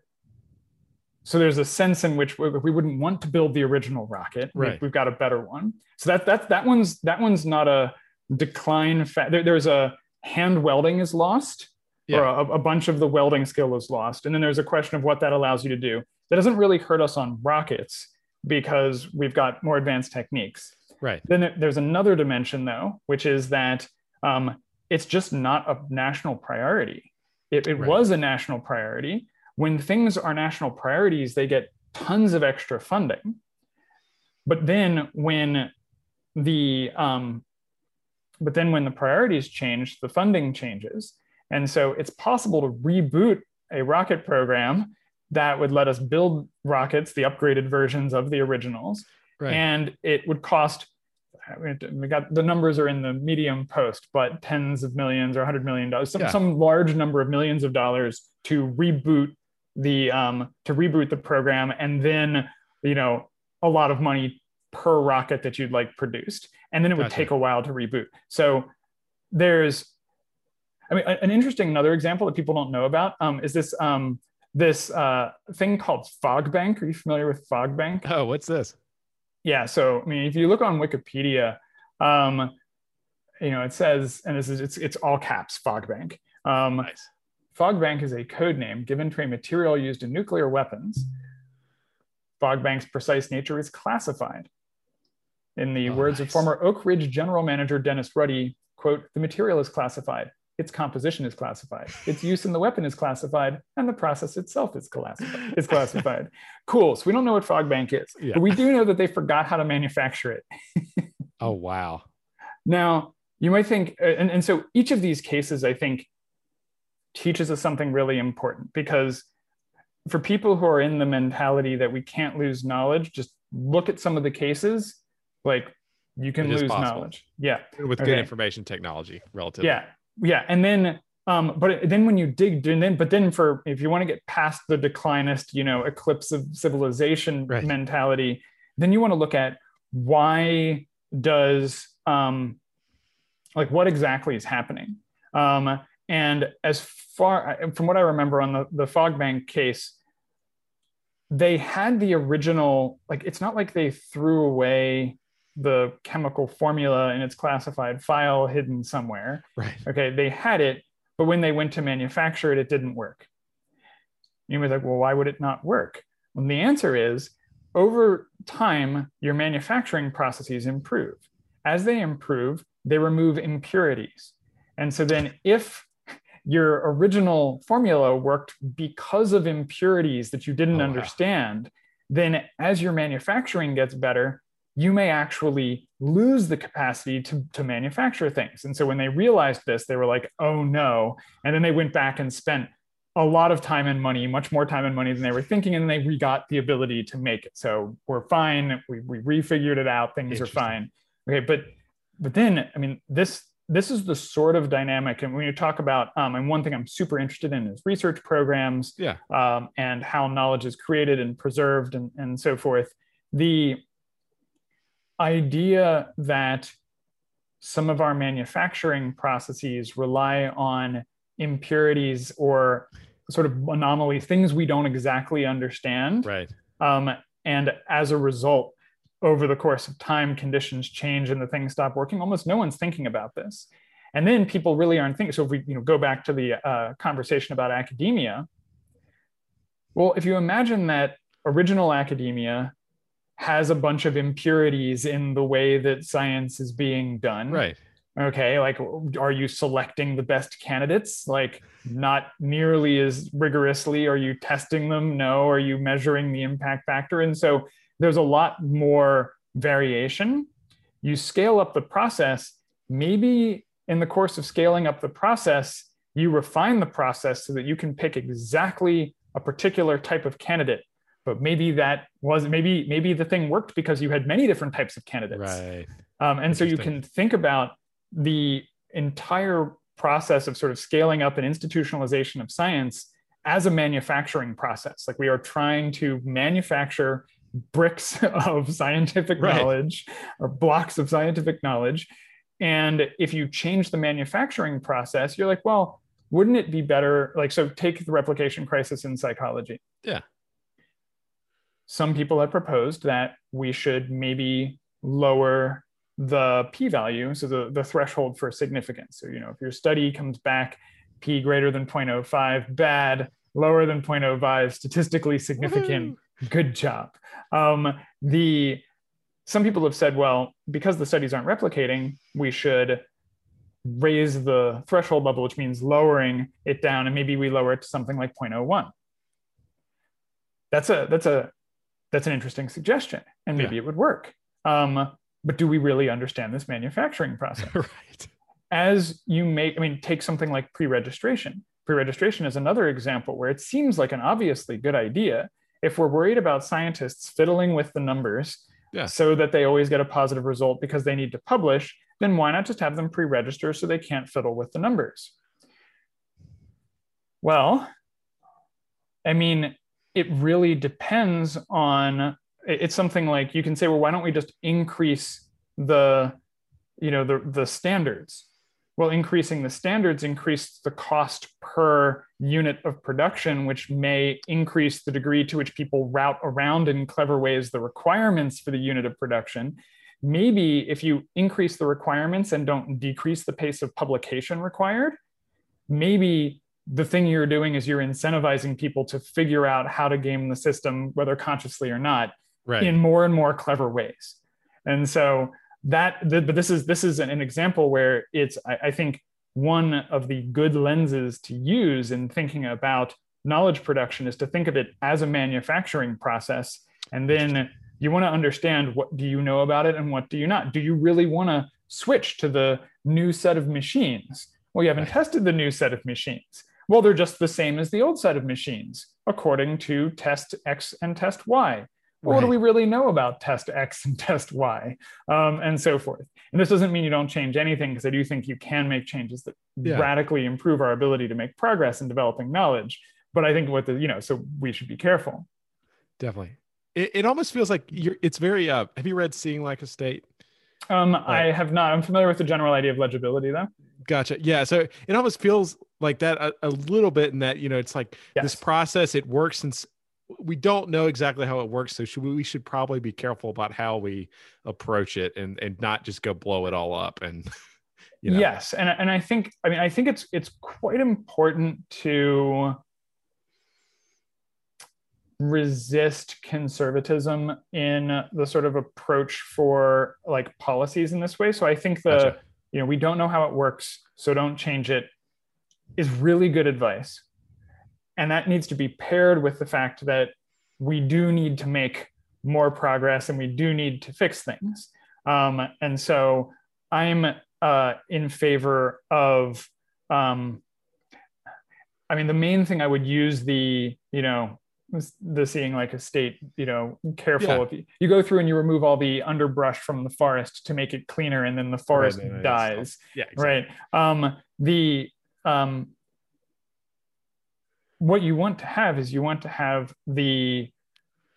[1.24, 4.50] so there's a sense in which we, wouldn't want to build the original rocket.
[4.54, 4.80] Right.
[4.80, 5.74] We've got a better one.
[5.98, 7.92] So that that that one's that one's not a
[8.34, 9.04] decline.
[9.04, 11.70] Fa- there, there's a hand welding is lost,
[12.10, 12.40] or Yeah.
[12.40, 15.02] a, a bunch of the welding skill is lost, and then there's a question of
[15.02, 16.02] what that allows you to do.
[16.30, 18.08] That doesn't really hurt us on rockets
[18.48, 20.74] because we've got more advanced techniques.
[21.00, 21.20] Right.
[21.26, 23.86] Then there's another dimension, though, which is that
[24.22, 24.56] um,
[24.90, 27.12] it's just not a national priority.
[27.50, 27.88] It, it Right.
[27.88, 29.26] was a national priority.
[29.56, 33.36] When things are national priorities, they get tons of extra funding.
[34.46, 35.70] But then when
[36.34, 37.44] the um,
[38.40, 41.14] but then when the priorities change, the funding changes,
[41.50, 43.40] and so it's possible to reboot
[43.72, 44.94] a rocket program
[45.32, 49.04] that would let us build rockets, the upgraded versions of the originals,
[49.40, 49.54] Right.
[49.54, 50.86] and it would cost
[51.60, 55.64] we got the numbers are in the medium post but tens of millions or 100
[55.64, 56.30] million dollars some, Yeah.
[56.30, 59.34] some large number of millions of dollars to reboot
[59.76, 62.48] the um, to reboot the program and then
[62.82, 63.30] you know
[63.62, 67.16] a lot of money per rocket that you'd like produced and then it would Gotcha.
[67.16, 68.64] take a while to reboot so
[69.32, 69.86] there's
[70.90, 74.18] i mean an interesting another example that people don't know about um, is this um,
[74.54, 76.82] this uh, thing called fogbank.
[76.82, 78.02] Are you familiar with fogbank?
[78.10, 78.74] Oh, what's this?
[79.44, 81.56] yeah so i mean if you look on wikipedia
[82.00, 82.50] um
[83.40, 86.18] you know it says and this is it's it's all caps fogbank.
[86.44, 87.08] Um Nice.
[87.56, 91.04] fogbank is a code name given to a material used in nuclear weapons.
[92.42, 94.48] Fogbank's precise nature is classified.
[95.56, 99.60] In the Oh, words of former oak ridge general manager dennis ruddy quote the material
[99.60, 103.92] is classified its composition is classified its use in the weapon is classified and the
[103.92, 106.28] process itself is classified is classified
[106.66, 108.32] cool so we don't know what fog bank is Yeah.
[108.34, 110.44] but we do know that they forgot how to manufacture it
[111.40, 112.02] Oh, wow.
[112.66, 116.04] now, you might think, uh, and, and so each of these cases, I think,
[117.14, 119.22] teaches us something really important because
[120.08, 124.00] for people who are in the mentality that we can't lose knowledge, just look at
[124.00, 124.96] some of the cases,
[125.44, 125.72] like
[126.16, 126.82] you can lose possible.
[126.82, 127.24] knowledge.
[127.38, 127.58] Yeah.
[127.78, 129.68] With good information technology, relatively.
[129.68, 129.84] Yeah.
[130.22, 130.42] Yeah.
[130.48, 133.90] And then, um, but then when you dig, and then, but then for, if you
[133.90, 137.64] want to get past the declinist, you know, eclipse of civilization Right.
[137.64, 138.42] mentality,
[138.76, 139.58] then you want to look at
[139.92, 140.86] why
[141.18, 142.60] does, um,
[143.54, 144.96] like what exactly is happening?
[145.34, 149.94] Um, and as far from what I remember on the, the Fogbank case,
[151.30, 155.18] they had the original, like, it's not like they threw away
[155.60, 159.42] the chemical formula in its classified file hidden somewhere.
[159.56, 159.76] Right.
[159.88, 160.82] Okay, they had it,
[161.16, 163.26] but when they went to manufacture it, it didn't work.
[164.46, 166.04] You was like, well, why would it not work?
[166.36, 167.30] And the answer is
[167.74, 171.16] over time, your manufacturing processes improve.
[171.64, 174.32] As they improve, they remove impurities.
[174.78, 175.84] And so then if
[176.44, 180.84] your original formula worked because of impurities that you didn't Oh, wow.
[180.84, 181.70] understand,
[182.08, 184.42] then as your manufacturing gets better,
[184.78, 188.64] you may actually lose the capacity to, to manufacture things.
[188.64, 191.16] And so when they realized this, they were like, oh no.
[191.44, 192.68] And then they went back and spent
[193.16, 195.74] a lot of time and money, much more time and money than they were thinking,
[195.74, 197.50] and they regot the ability to make it.
[197.54, 198.80] So we're fine.
[198.88, 200.14] We, we refigured it out.
[200.14, 200.92] Things are fine.
[201.28, 201.64] Okay, but
[202.20, 205.80] but then I mean this this is the sort of dynamic, and when you talk
[205.80, 210.04] about um, and one thing I'm super interested in is research programs, yeah, um, and
[210.04, 212.92] how knowledge is created and preserved and and so forth.
[213.32, 213.76] The
[215.20, 216.70] idea that
[217.60, 221.04] some of our manufacturing processes rely on
[221.38, 222.88] impurities or
[223.30, 226.24] sort of anomalies, things we don't exactly understand.
[226.24, 226.50] Right.
[226.80, 227.10] Um,
[227.44, 228.74] and as a result,
[229.22, 232.20] over the course of time, conditions change and the things stop working.
[232.20, 233.66] Almost no one's thinking about this.
[234.14, 235.32] And then people really aren't thinking.
[235.32, 238.46] So if we you know, go back to the uh, conversation about academia,
[239.94, 242.72] well, if you imagine that original academia
[243.38, 247.52] has a bunch of impurities in the way that science is being done.
[247.52, 247.76] Right.
[248.18, 248.58] Okay.
[248.58, 248.80] Like,
[249.16, 251.28] are you selecting the best candidates?
[251.28, 254.08] Like, not nearly as rigorously.
[254.08, 255.16] Are you testing them?
[255.16, 255.48] No.
[255.48, 257.20] Are you measuring the impact factor?
[257.20, 257.68] And so
[258.00, 260.48] there's a lot more variation.
[261.00, 262.54] You scale up the process.
[262.88, 265.84] Maybe in the course of scaling up the process,
[266.16, 270.80] you refine the process so that you can pick exactly a particular type of candidate
[271.28, 274.96] but maybe that was maybe maybe the thing worked because you had many different types
[274.96, 275.40] of candidates.
[275.40, 275.86] Right.
[276.20, 277.72] Um, and so you can think about
[278.10, 278.64] the
[278.94, 283.10] entire process of sort of scaling up an institutionalization of science
[283.44, 285.04] as a manufacturing process.
[285.06, 287.26] Like we are trying to manufacture
[287.72, 289.54] bricks of scientific right.
[289.54, 290.06] knowledge
[290.40, 292.08] or blocks of scientific knowledge.
[292.58, 296.00] And if you change the manufacturing process you're like well
[296.30, 297.32] wouldn't it be better?
[297.36, 299.82] Like so take the replication crisis in psychology.
[300.02, 300.20] Yeah
[301.88, 305.82] some people have proposed that we should maybe lower
[306.18, 309.18] the p-value, so the, the threshold for significance.
[309.18, 310.76] So, you know, if your study comes back
[311.20, 316.48] p greater than 0.05, bad, lower than 0.05, statistically significant, Woo-hoo!
[316.50, 317.10] good job.
[317.52, 318.80] Um, the
[319.46, 323.00] some people have said, well, because the studies aren't replicating, we should
[323.86, 327.88] raise the threshold level, which means lowering it down, and maybe we lower it to
[327.88, 328.90] something like 0.01.
[330.70, 331.50] That's a that's a
[332.12, 333.82] that's an interesting suggestion and maybe yeah.
[333.82, 334.32] it would work.
[334.64, 335.12] Um,
[335.44, 337.68] but do we really understand this manufacturing process?
[337.74, 338.28] Right.
[338.70, 341.64] As you make i mean take something like pre-registration.
[341.86, 345.48] Pre-registration is another example where it seems like an obviously good idea
[345.82, 348.58] if we're worried about scientists fiddling with the numbers
[348.92, 349.06] yeah.
[349.06, 352.50] so that they always get a positive result because they need to publish then why
[352.50, 355.32] not just have them pre-register so they can't fiddle with the numbers?
[357.40, 357.88] Well
[359.24, 359.74] i mean
[360.18, 364.52] it really depends on it's something like you can say well why don't we just
[364.62, 366.32] increase the
[367.00, 368.46] you know the the standards?
[368.96, 375.12] Well increasing the standards increase the cost per unit of production which may increase the
[375.12, 379.18] degree to which people route around in clever ways the requirements for the unit of
[379.18, 379.76] production.
[380.20, 385.14] Maybe if you increase the requirements and don't decrease the pace of publication required
[385.88, 386.60] maybe
[386.90, 390.56] the thing you're doing is you're incentivizing people to figure out how to game the
[390.56, 392.32] system, whether consciously or not,
[392.66, 392.82] right.
[392.82, 394.36] in more and more clever ways.
[394.86, 395.52] And so
[395.84, 399.20] that, but this is this is an, an example where it's I, I think
[399.54, 403.14] one of the good lenses to use in thinking about
[403.44, 406.80] knowledge production is to think of it as a manufacturing process,
[407.12, 410.38] and then you want to understand what do you know about it and what do
[410.38, 410.72] you not.
[410.72, 414.48] Do you really want to switch to the new set of machines?
[414.72, 417.90] Well, you haven't tested the new set of machines well, they're just the same as
[417.90, 421.86] the old set of machines, according to test X and test Y.
[422.20, 422.34] Right.
[422.34, 424.96] What do we really know about test X and test Y,
[425.28, 426.26] um, and so forth?
[426.52, 429.06] And this doesn't mean you don't change anything, because I do think you can make
[429.06, 429.98] changes that yeah.
[429.98, 433.00] radically improve our ability to make progress in developing knowledge.
[433.34, 435.46] But I think what the you know, so we should be careful.
[436.18, 436.56] Definitely,
[436.94, 438.16] it, it almost feels like you're.
[438.22, 438.70] It's very.
[438.70, 440.24] Uh, have you read Seeing Like a State?
[440.88, 441.92] Um, I have not.
[441.92, 443.68] I'm familiar with the general idea of legibility, though.
[444.08, 444.38] Gotcha.
[444.40, 444.64] Yeah.
[444.64, 447.94] So it almost feels like that a, a little bit in that, you know, it's
[447.94, 448.42] like yes.
[448.42, 449.86] this process, it works since
[450.38, 451.94] we don't know exactly how it works.
[451.94, 454.28] So should we, we should probably be careful about how we
[454.64, 457.20] approach it and, and not just go blow it all up.
[457.22, 457.46] And,
[458.22, 458.40] you know.
[458.40, 458.72] yes.
[458.72, 462.76] And, and I think, I mean, I think it's, it's quite important to
[465.38, 471.52] resist conservatism in the sort of approach for like policies in this way.
[471.52, 472.40] So I think the, gotcha
[472.72, 475.06] you know we don't know how it works so don't change it
[475.96, 477.22] is really good advice
[478.18, 480.30] and that needs to be paired with the fact that
[480.80, 482.08] we do need to make
[482.44, 484.90] more progress and we do need to fix things.
[485.24, 486.52] Um, and so
[486.90, 487.26] I'm
[487.62, 489.68] uh, in favor of,
[490.10, 490.62] um,
[492.10, 494.58] I mean, the main thing I would use the, you know,
[495.20, 497.48] the seeing like a state, you know, careful.
[497.48, 497.62] Yeah.
[497.62, 500.74] If you, you, go through and you remove all the underbrush from the forest to
[500.74, 502.96] make it cleaner, and then the forest right, dies.
[503.14, 503.44] Yeah, exactly.
[503.92, 504.10] right.
[504.10, 505.10] Um, the
[505.44, 505.88] um,
[507.98, 510.70] what you want to have is you want to have the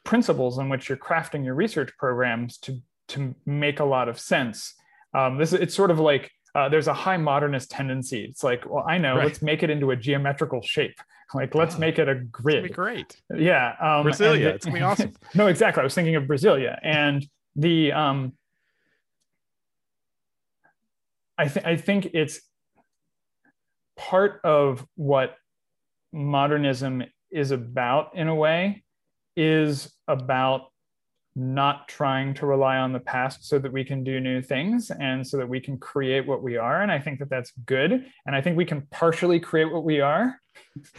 [0.03, 2.79] principles on which you're crafting your research programs to
[3.09, 4.73] to make a lot of sense.
[5.13, 8.25] Um, this it's sort of like uh, there's a high modernist tendency.
[8.25, 9.25] It's like, well, I know, right.
[9.25, 10.95] let's make it into a geometrical shape.
[11.33, 12.73] Like, let's make it a grid.
[12.73, 13.21] great.
[13.33, 13.69] Yeah.
[13.79, 14.43] Um, Brasilia.
[14.43, 15.13] The, it's gonna be awesome.
[15.33, 15.79] no, exactly.
[15.79, 17.25] I was thinking of Brasilia, and
[17.55, 18.33] the um,
[21.37, 22.41] I think I think it's
[23.95, 25.37] part of what
[26.11, 28.83] modernism is about in a way
[29.37, 30.70] is about
[31.35, 35.25] not trying to rely on the past so that we can do new things and
[35.25, 38.35] so that we can create what we are and i think that that's good and
[38.35, 40.39] i think we can partially create what we are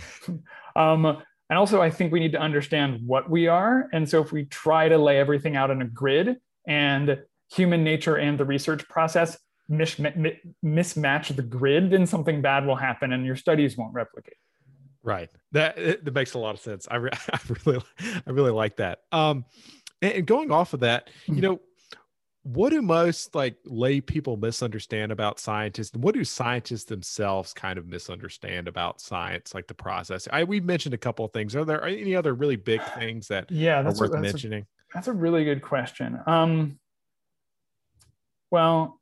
[0.76, 1.04] um,
[1.50, 4.46] and also i think we need to understand what we are and so if we
[4.46, 7.18] try to lay everything out in a grid and
[7.50, 9.96] human nature and the research process mis-
[10.64, 14.36] mismatch the grid then something bad will happen and your studies won't replicate
[15.04, 15.30] Right.
[15.50, 16.86] That that makes a lot of sense.
[16.88, 17.82] I, re- I really
[18.24, 19.00] I really like that.
[19.10, 19.44] Um,
[20.02, 21.42] and, going off of that, you mm-hmm.
[21.42, 21.60] know,
[22.44, 25.92] what do most like lay people misunderstand about scientists?
[25.92, 30.26] And what do scientists themselves kind of misunderstand about science like the process?
[30.32, 31.54] I we mentioned a couple of things.
[31.54, 34.62] Are there any other really big things that yeah that's are worth a, that's mentioning?
[34.62, 36.18] a, that's a really good question.
[36.26, 36.80] Um
[38.50, 39.00] well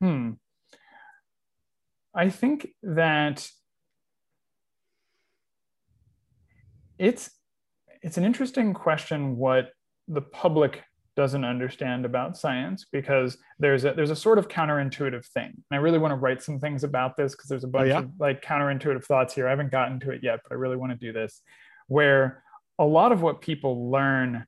[0.00, 0.32] hmm.
[2.14, 3.48] I think that
[6.98, 7.30] it's
[8.06, 9.70] it's an interesting question what
[10.06, 10.84] the public
[11.16, 15.46] doesn't understand about science because there's a there's a sort of counterintuitive thing.
[15.46, 17.86] And I really want to write some things about this because there's a oh, bunch
[17.86, 17.98] oh, yeah?
[17.98, 19.48] of like counterintuitive thoughts here.
[19.48, 21.42] I haven't gotten to it yet, but I really want to do this
[21.88, 22.44] where
[22.78, 24.46] a lot of what people learn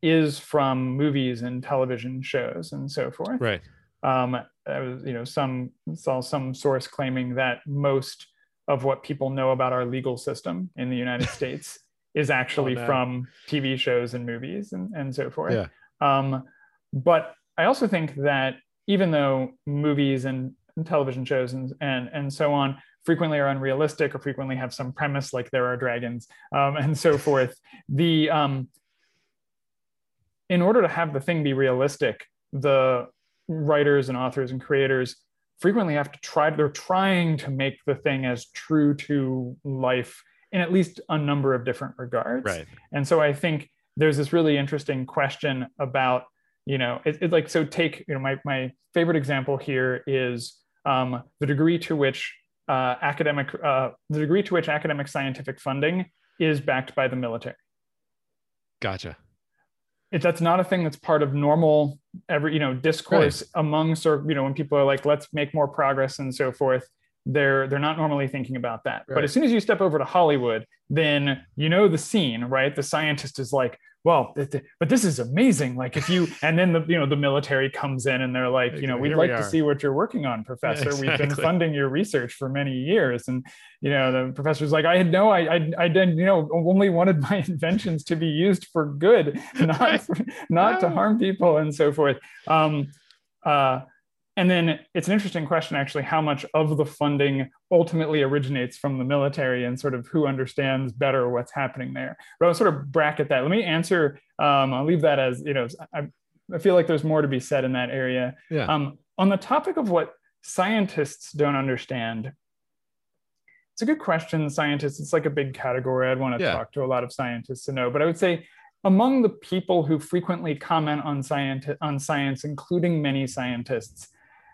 [0.00, 3.40] is from movies and television shows and so forth.
[3.40, 3.60] Right.
[4.02, 8.28] Um, I was, you know, some saw some source claiming that most
[8.68, 11.78] of what people know about our legal system in the United States
[12.14, 12.86] is actually oh, no.
[12.86, 15.54] from TV shows and movies and, and so forth.
[15.54, 15.66] Yeah.
[16.00, 16.44] Um,
[16.92, 18.56] but I also think that
[18.86, 24.14] even though movies and, and television shows and, and, and so on frequently are unrealistic
[24.14, 27.58] or frequently have some premise like there are dragons um, and so forth,
[27.88, 28.68] the um,
[30.48, 33.06] in order to have the thing be realistic, the
[33.48, 35.16] writers and authors and creators
[35.60, 40.60] frequently have to try they're trying to make the thing as true to life in
[40.60, 42.44] at least a number of different regards.
[42.44, 42.66] Right.
[42.92, 46.24] And so i think there's this really interesting question about
[46.66, 50.58] you know it's it like so take you know my, my favorite example here is
[50.84, 52.34] um, the degree to which
[52.68, 56.06] uh, academic uh, the degree to which academic scientific funding
[56.38, 57.56] is backed by the military.
[58.80, 59.16] Gotcha.
[60.10, 61.98] If that's not a thing that's part of normal
[62.28, 63.60] every you know discourse right.
[63.60, 66.88] among sort you know when people are like let's make more progress and so forth
[67.26, 69.14] they're they're not normally thinking about that right.
[69.14, 72.74] but as soon as you step over to hollywood then you know the scene right
[72.74, 75.76] the scientist is like well, but this is amazing.
[75.76, 78.76] Like if you, and then the, you know, the military comes in and they're like,
[78.76, 80.84] you know, we'd Here like we to see what you're working on, professor.
[80.84, 81.08] Yeah, exactly.
[81.08, 83.28] We've been funding your research for many years.
[83.28, 83.46] And,
[83.80, 86.90] you know, the professor's like, I had no, I, I, I didn't, you know, only
[86.90, 90.16] wanted my inventions to be used for good, not, for,
[90.50, 92.18] not to harm people and so forth.
[92.48, 92.88] Um,
[93.44, 93.80] uh,
[94.36, 98.96] and then it's an interesting question, actually, how much of the funding ultimately originates from
[98.96, 102.16] the military and sort of who understands better what's happening there.
[102.40, 103.42] But I'll sort of bracket that.
[103.42, 106.08] Let me answer, um, I'll leave that as, you know, I,
[106.52, 108.34] I, feel like there's more to be said in that area.
[108.50, 108.72] Yeah.
[108.72, 112.32] Um, on the topic of what scientists don't understand,
[113.74, 114.48] it's a good question.
[114.48, 116.10] Scientists, it's like a big category.
[116.10, 116.52] I'd want to yeah.
[116.52, 118.46] talk to a lot of scientists to know, but I would say
[118.84, 124.08] among the people who frequently comment on science, on science, including many scientists,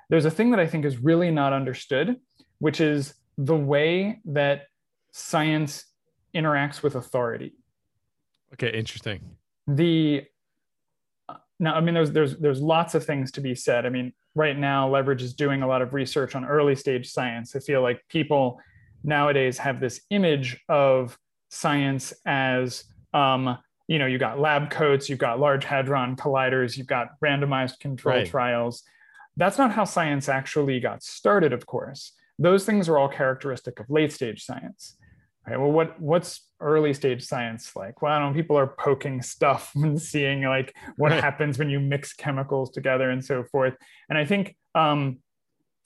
[0.08, 2.16] there's a thing that I think is really not understood,
[2.58, 4.66] which is the way that
[5.12, 5.84] science
[6.34, 7.54] interacts with authority.
[8.54, 9.20] Okay, interesting.
[9.66, 10.24] The
[11.60, 13.84] now, I mean, there's there's there's lots of things to be said.
[13.84, 17.54] I mean, right now, Leverage is doing a lot of research on early stage science.
[17.54, 18.60] I feel like people
[19.04, 21.18] nowadays have this image of
[21.50, 26.86] science as um, you know, you got lab coats, you've got large hadron colliders, you've
[26.86, 28.26] got randomized control right.
[28.26, 28.82] trials.
[29.38, 32.12] That's not how science actually got started, of course.
[32.38, 34.96] Those things are all characteristic of late stage science.
[35.46, 35.58] Right?
[35.58, 39.70] Well, what, what's early stage science like well I don't know, people are poking stuff
[39.76, 43.74] and seeing like what happens when you mix chemicals together and so forth
[44.08, 45.18] and i think um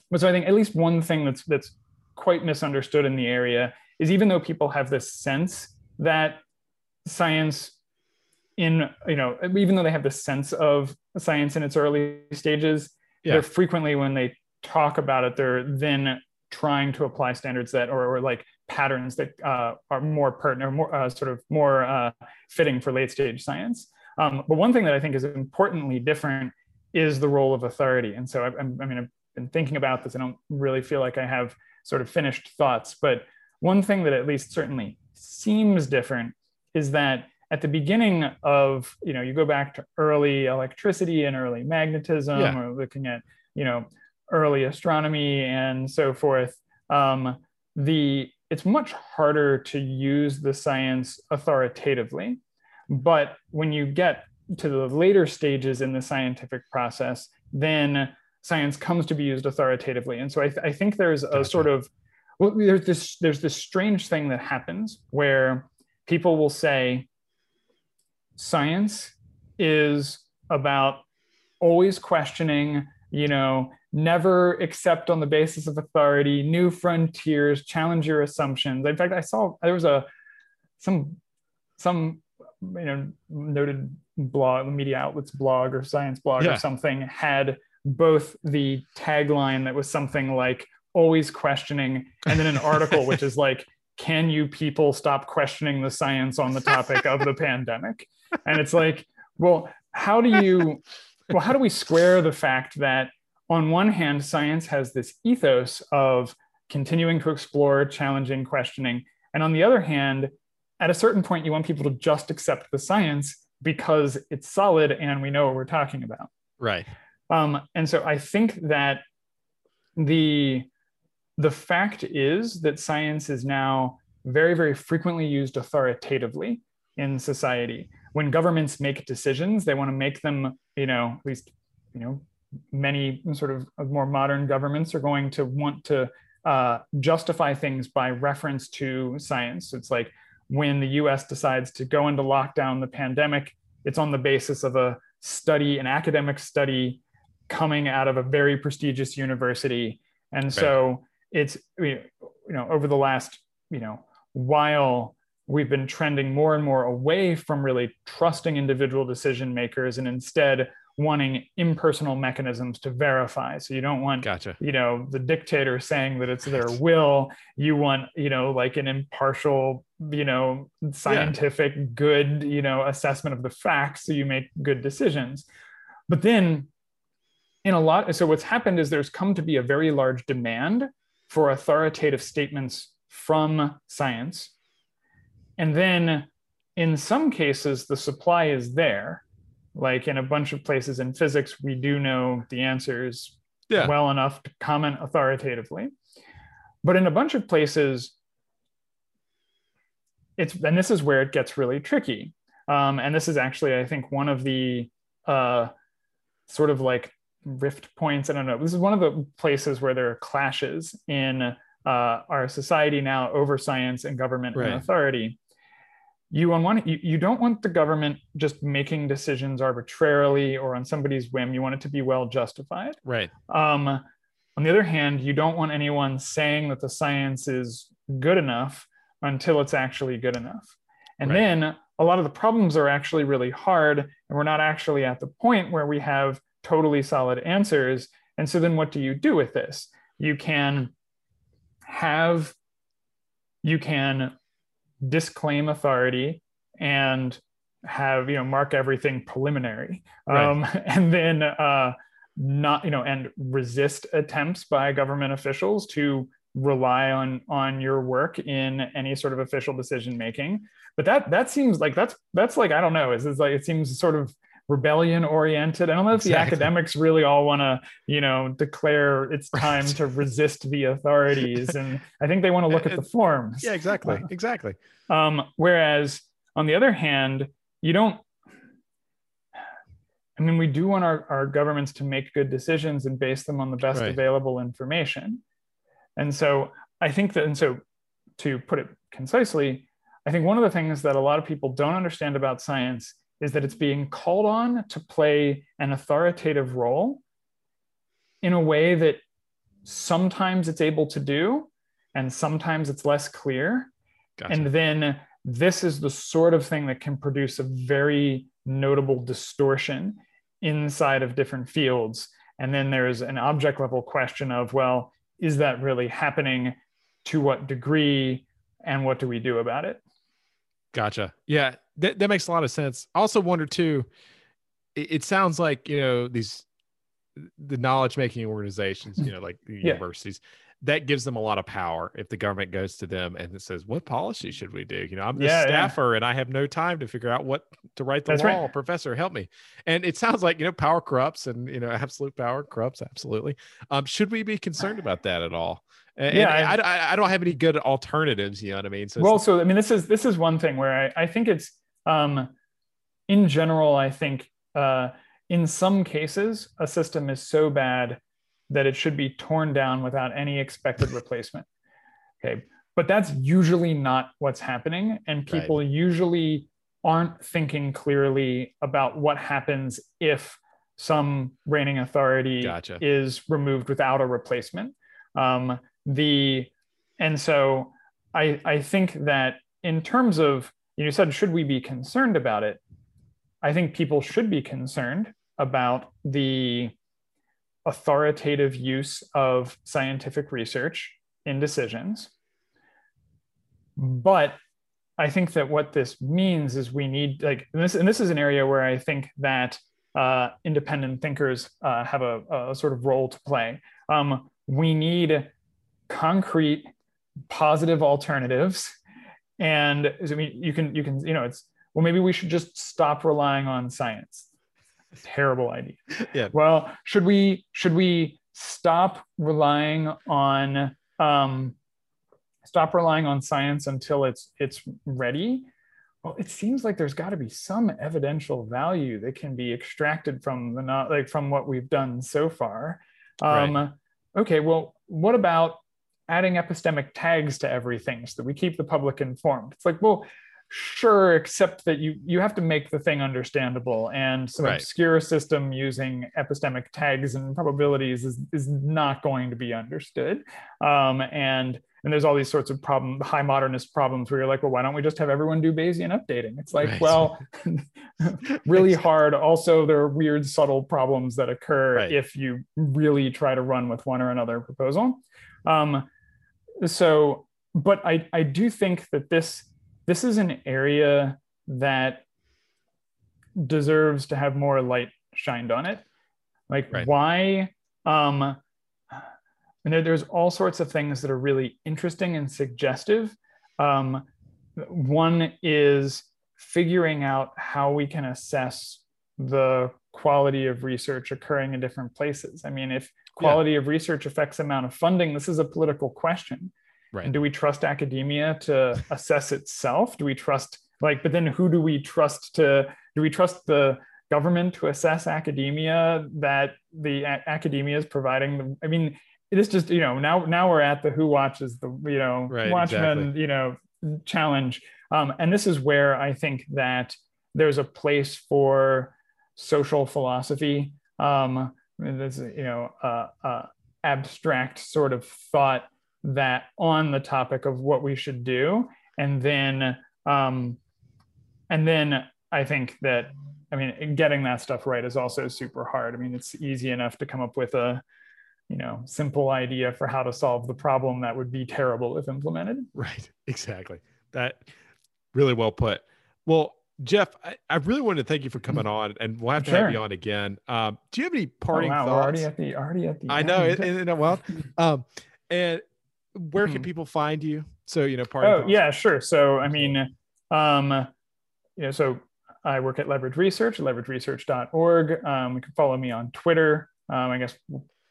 [0.09, 1.75] but so i think at least one thing that's that's
[2.15, 5.67] quite misunderstood in the area is even though people have this sense
[5.99, 6.39] that
[7.05, 7.71] science
[8.57, 12.89] in you know even though they have this sense of science in its early stages
[13.23, 13.33] Yeah.
[13.33, 16.21] they're frequently when they talk about it they're then
[16.53, 20.71] trying to apply standards that or, or like patterns that uh, are more pertinent or
[20.71, 22.11] more uh, sort of more uh,
[22.49, 23.89] fitting for late stage science.
[24.19, 26.53] Um, but one thing that i think is importantly different
[26.93, 28.13] is the role of authority.
[28.13, 30.15] And so I, I mean i've been thinking about this.
[30.15, 33.23] I don't really feel like i have sort of finished thoughts but
[33.59, 36.33] one thing that at least certainly seems different
[36.73, 41.35] is that at the beginning of you know you go back to early electricity and
[41.35, 42.57] early magnetism Yeah.
[42.59, 43.21] or looking at
[43.53, 43.85] you know
[44.31, 46.53] early astronomy and so forth
[46.89, 47.37] um,
[47.75, 52.39] the it's much harder to use the science authoritatively
[52.89, 54.23] but when you get
[54.57, 58.09] to the later stages in the scientific process then
[58.41, 61.45] science comes to be used authoritatively and so i, th- I think there's a Gotcha.
[61.55, 61.87] sort of
[62.39, 65.69] well, there's this there's this strange thing that happens where
[66.07, 67.07] people will say
[68.35, 69.11] science
[69.59, 70.19] is
[70.49, 71.01] about
[71.61, 78.21] always questioning you know never accept on the basis of authority new frontiers challenge your
[78.21, 80.05] assumptions in fact i saw there was a
[80.79, 81.15] some
[81.77, 82.21] some
[82.61, 86.55] you know noted blog media outlets blog or science blog Yeah.
[86.55, 92.57] or something had both the tagline that was something like always questioning and then an
[92.57, 93.65] article which is like
[93.97, 98.07] can you people stop questioning the science on the topic of the pandemic
[98.45, 99.05] and it's like
[99.37, 100.81] well how do you
[101.31, 103.09] well how do we square the fact that
[103.49, 106.35] on one hand science has this ethos of
[106.69, 109.03] continuing to explore challenging questioning
[109.33, 110.29] and on the other hand
[110.79, 114.91] at a certain point you want people to just accept the science because it's solid
[114.91, 116.29] and we know what we're talking about
[116.59, 116.85] Right.
[117.29, 119.01] um, and so I think that
[119.95, 120.63] the
[121.37, 126.61] the fact is that science is now very, very frequently used authoritatively
[126.97, 127.89] in society.
[128.13, 131.51] When governments make decisions, they want to make them, you know, at least,
[131.93, 132.21] you know,
[132.71, 136.09] many sort of more modern governments are going to want to
[136.45, 139.73] uh, justify things by reference to science.
[139.73, 140.11] It's like
[140.47, 143.55] when the US decides to go into lockdown the pandemic,
[143.85, 147.01] it's on the basis of a study, an academic study
[147.47, 149.99] coming out of a very prestigious university.
[150.31, 151.99] And so it's, you
[152.49, 153.39] know, over the last,
[153.69, 154.03] you know,
[154.33, 155.15] while
[155.47, 160.69] we've been trending more and more away from really trusting individual decision makers and instead
[160.97, 163.57] wanting impersonal mechanisms to verify.
[163.57, 164.55] So you don't want Gotcha.
[164.59, 167.31] you know the dictator saying that it's their will.
[167.55, 173.41] You want you know like an impartial you know scientific good you know assessment of
[173.41, 175.45] the facts so you make good decisions.
[176.07, 176.67] But then
[177.65, 180.89] in a lot so what's happened is there's come to be a very large demand
[181.27, 184.52] for authoritative statements from science
[185.57, 186.25] and then
[186.75, 189.23] in some cases the supply is there
[189.75, 193.37] like in a bunch of places in physics we do know the answers
[193.69, 193.87] Yeah.
[193.87, 195.89] well enough to comment authoritatively.
[196.83, 198.11] But in a bunch of places,
[200.37, 202.33] it's and this is where it gets really tricky.
[202.67, 204.89] Um, and this is actually, I think, one of the
[205.27, 205.67] uh,
[206.47, 207.11] sort of like
[207.45, 208.29] rift points.
[208.29, 208.57] I don't know.
[208.57, 213.31] This is one of the places where there are clashes in uh, our society now
[213.31, 214.67] over science and government Right.
[214.69, 215.37] and authority.
[216.35, 220.83] You on one, you, you don't want the government just making decisions arbitrarily or on
[220.83, 221.53] somebody's whim.
[221.53, 222.95] You want it to be well justified.
[223.05, 223.29] Right.
[223.53, 223.87] Um,
[224.57, 227.87] on the other hand, you don't want anyone saying that the science is
[228.19, 228.87] good enough
[229.21, 230.75] until it's actually good enough.
[231.19, 231.37] And Right.
[231.37, 235.19] then a lot of the problems are actually really hard, and we're not actually at
[235.19, 238.07] the point where we have totally solid answers.
[238.39, 239.87] And so then what do you do with this?
[240.17, 240.95] You can
[241.83, 242.55] have,
[243.61, 244.33] you can
[245.09, 246.41] disclaim authority
[246.79, 247.37] and
[247.85, 250.03] have, you know, mark everything preliminary.
[250.27, 250.45] Right.
[250.45, 251.93] Um, and then, uh,
[252.35, 258.39] not you know and resist attempts by government officials to rely on on your work
[258.39, 260.63] in any sort of official decision making
[260.95, 263.65] but that that seems like that's that's like i don't know it's, it's like it
[263.65, 264.33] seems sort of
[264.69, 269.25] rebellion oriented i don't know if the academics really all want to you know declare
[269.31, 269.95] it's time Right.
[269.97, 273.73] to resist the authorities and i think they want to look at the forms Yeah,
[273.73, 274.21] exactly.
[274.29, 274.73] Exactly.
[275.09, 276.21] um, whereas
[276.55, 277.47] on the other hand,
[277.81, 278.19] you don't.
[280.39, 283.59] I mean, we do want our, our governments to make good decisions and base them
[283.59, 284.09] on the best Right.
[284.09, 285.39] available information.
[286.17, 287.79] And so I think that, and so
[288.39, 289.87] to put it concisely,
[290.25, 293.13] I think one of the things that a lot of people don't understand about science
[293.41, 297.21] is that it's being called on to play an authoritative role
[298.41, 299.17] in a way that
[299.83, 301.69] sometimes it's able to do
[302.15, 303.91] and sometimes it's less clear.
[304.37, 304.53] Gotcha.
[304.53, 310.15] And then this is the sort of thing that can produce a very notable distortion
[310.61, 312.29] inside of different fields.
[312.59, 316.75] And then there's an object level question of, well, is that really happening?
[317.27, 318.45] To what degree?
[318.83, 320.01] And what do we do about it?
[320.93, 321.33] Gotcha.
[321.47, 323.07] Yeah, that, that makes a lot of sense.
[323.13, 324.05] I also wonder too,
[324.95, 326.65] it, it sounds like, you know, these
[327.57, 329.77] the knowledge making organizations, you know, like yeah.
[329.77, 330.39] universities,
[330.83, 333.61] that gives them a lot of power if the government goes to them and it
[333.61, 335.07] says, What policy should we do?
[335.09, 336.17] You know, I'm the yeah, staffer yeah.
[336.17, 337.63] and I have no time to figure out what
[337.95, 338.63] to write the That's law.
[338.63, 338.73] Right.
[338.73, 339.49] Professor, help me.
[339.87, 343.01] And it sounds like, you know, power corrupts and, you know, absolute power corrupts.
[343.01, 343.55] Absolutely.
[343.89, 345.85] Um, should we be concerned about that at all?
[346.15, 348.61] And, yeah, I, I, I, don't have any good alternatives.
[348.61, 349.09] You know what I mean?
[349.09, 351.47] So well, so I mean, this is this is one thing where I, I think
[351.47, 351.71] it's
[352.05, 352.49] um,
[353.27, 353.95] in general.
[353.95, 355.09] I think uh,
[355.49, 358.19] in some cases a system is so bad
[358.69, 361.65] that it should be torn down without any expected replacement.
[362.45, 362.63] Okay,
[362.95, 365.87] but that's usually not what's happening, and people right.
[365.87, 366.67] usually
[367.03, 370.57] aren't thinking clearly about what happens if
[370.97, 372.97] some reigning authority gotcha.
[373.01, 374.93] is removed without a replacement.
[375.35, 376.67] Um, the
[377.19, 377.91] and so
[378.33, 382.79] I I think that in terms of you said should we be concerned about it?
[383.61, 386.89] I think people should be concerned about the
[387.85, 391.13] authoritative use of scientific research
[391.45, 392.29] in decisions.
[393.97, 394.55] But
[395.17, 398.29] I think that what this means is we need like and this and this is
[398.29, 399.77] an area where I think that
[400.15, 403.81] uh, independent thinkers uh, have a, a, sort of role to play.
[404.09, 405.49] Um, we need
[406.07, 406.85] concrete
[407.49, 408.91] positive alternatives.
[409.59, 412.77] And i mean you can you can you know it's well maybe we should just
[412.77, 414.47] stop relying on science.
[415.21, 415.95] Terrible idea.
[416.33, 416.49] Yeah.
[416.51, 421.75] Well should we should we stop relying on um
[422.65, 425.63] stop relying on science until it's it's ready?
[426.23, 430.43] Well it seems like there's got to be some evidential value that can be extracted
[430.43, 433.01] from the not like from what we've done so far.
[433.41, 433.89] Um right.
[434.35, 435.75] okay well what about
[436.33, 439.71] adding epistemic tags to everything so that we keep the public informed.
[439.73, 440.25] It's like, well,
[440.69, 444.75] sure, except that you you have to make the thing understandable, and some right.
[444.75, 450.43] obscure system using epistemic tags and probabilities is is not going to be understood.
[450.81, 454.61] Um, and and there's all these sorts of problem, high modernist problems where you're like,
[454.63, 456.59] well, why don't we just have everyone do Bayesian updating?
[456.59, 457.01] It's like, right.
[457.01, 457.37] well,
[458.65, 459.33] really hard.
[459.33, 462.11] Also, there are weird, subtle problems that occur right.
[462.11, 465.17] if you really try to run with one or another proposal.
[465.65, 466.09] Um,
[466.85, 467.45] so
[467.75, 469.63] but i i do think that this
[470.05, 472.25] this is an area that
[473.67, 475.99] deserves to have more light shined on it
[476.69, 477.07] like right.
[477.07, 477.69] why
[478.05, 478.55] um
[479.85, 483.35] and there, there's all sorts of things that are really interesting and suggestive
[483.79, 484.23] um
[484.87, 486.23] one is
[486.57, 488.99] figuring out how we can assess
[489.37, 492.63] the quality of research occurring in different places.
[492.63, 493.79] I mean, if quality yeah.
[493.79, 496.71] of research affects amount of funding, this is a political question.
[497.11, 497.25] Right.
[497.25, 500.17] And do we trust academia to assess itself?
[500.17, 502.95] Do we trust like, but then who do we trust to?
[503.15, 503.97] Do we trust the
[504.31, 508.57] government to assess academia that the a- academia is providing?
[508.57, 509.17] The, I mean,
[509.51, 512.47] it is just you know now now we're at the who watches the you know
[512.49, 513.41] right, Watchmen exactly.
[513.41, 513.75] you know
[514.25, 517.15] challenge, um, and this is where I think that
[517.53, 519.13] there's a place for
[519.55, 520.93] social philosophy.
[521.19, 523.65] Um, this you know uh, uh,
[524.03, 525.85] abstract sort of thought
[526.23, 528.87] that on the topic of what we should do,
[529.17, 530.77] and then um,
[531.69, 533.31] and then I think that
[533.71, 536.13] I mean getting that stuff right is also super hard.
[536.13, 538.01] I mean it's easy enough to come up with a
[538.69, 542.27] you know simple idea for how to solve the problem that would be terrible if
[542.27, 542.85] implemented.
[542.93, 543.29] Right.
[543.45, 543.99] Exactly.
[544.31, 544.63] That
[545.33, 546.01] really well put.
[546.45, 549.63] Well, Geoff, I, I, really wanted to thank you for coming on, and we'll have
[549.63, 549.79] to sure.
[549.79, 550.59] have you on again.
[550.67, 552.15] Um, do you have any parting oh, wow, thoughts?
[552.15, 553.31] We're already at the already at the.
[553.31, 554.39] I know, it, it, it, well,
[554.77, 555.05] um,
[555.49, 555.81] and
[556.51, 556.81] where can hmm.
[556.83, 557.65] people find you?
[557.85, 558.51] So you know, parting.
[558.51, 558.71] Oh thoughts.
[558.71, 559.21] yeah, sure.
[559.21, 560.15] So I mean,
[560.51, 561.07] um,
[561.75, 562.19] you know, so
[562.63, 565.25] I work at Leverage Research, leverageresearch.org.
[565.25, 566.89] Um, you can follow me on Twitter.
[567.09, 567.57] Um, I guess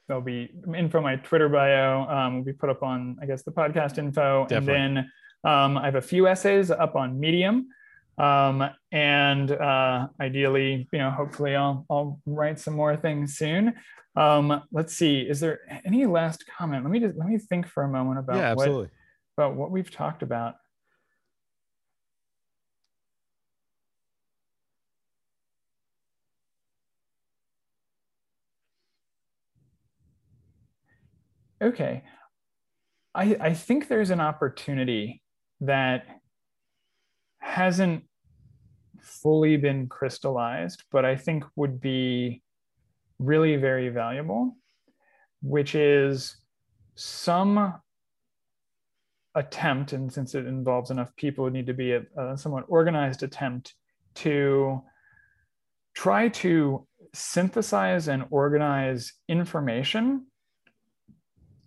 [0.08, 3.52] there'll be info my Twitter bio um, will be put up on I guess the
[3.52, 4.80] podcast info, Definitely.
[4.80, 5.10] and then
[5.44, 7.68] um, I have a few essays up on Medium.
[8.22, 13.74] Um, and uh, ideally, you know, hopefully I'll, I'll write some more things soon.
[14.14, 16.84] Um, let's see, is there any last comment?
[16.84, 18.90] Let me just, let me think for a moment about, yeah, absolutely.
[19.34, 20.54] What, about what we've talked about.
[31.60, 32.04] Okay.
[33.16, 35.22] I, I think there's an opportunity
[35.60, 36.06] that
[37.40, 38.04] hasn't
[39.02, 42.42] fully been crystallized, but I think would be
[43.18, 44.56] really very valuable,
[45.42, 46.36] which is
[46.94, 47.74] some
[49.34, 53.22] attempt, and since it involves enough people, it need to be a, a somewhat organized
[53.22, 53.74] attempt
[54.14, 54.82] to
[55.94, 60.26] try to synthesize and organize information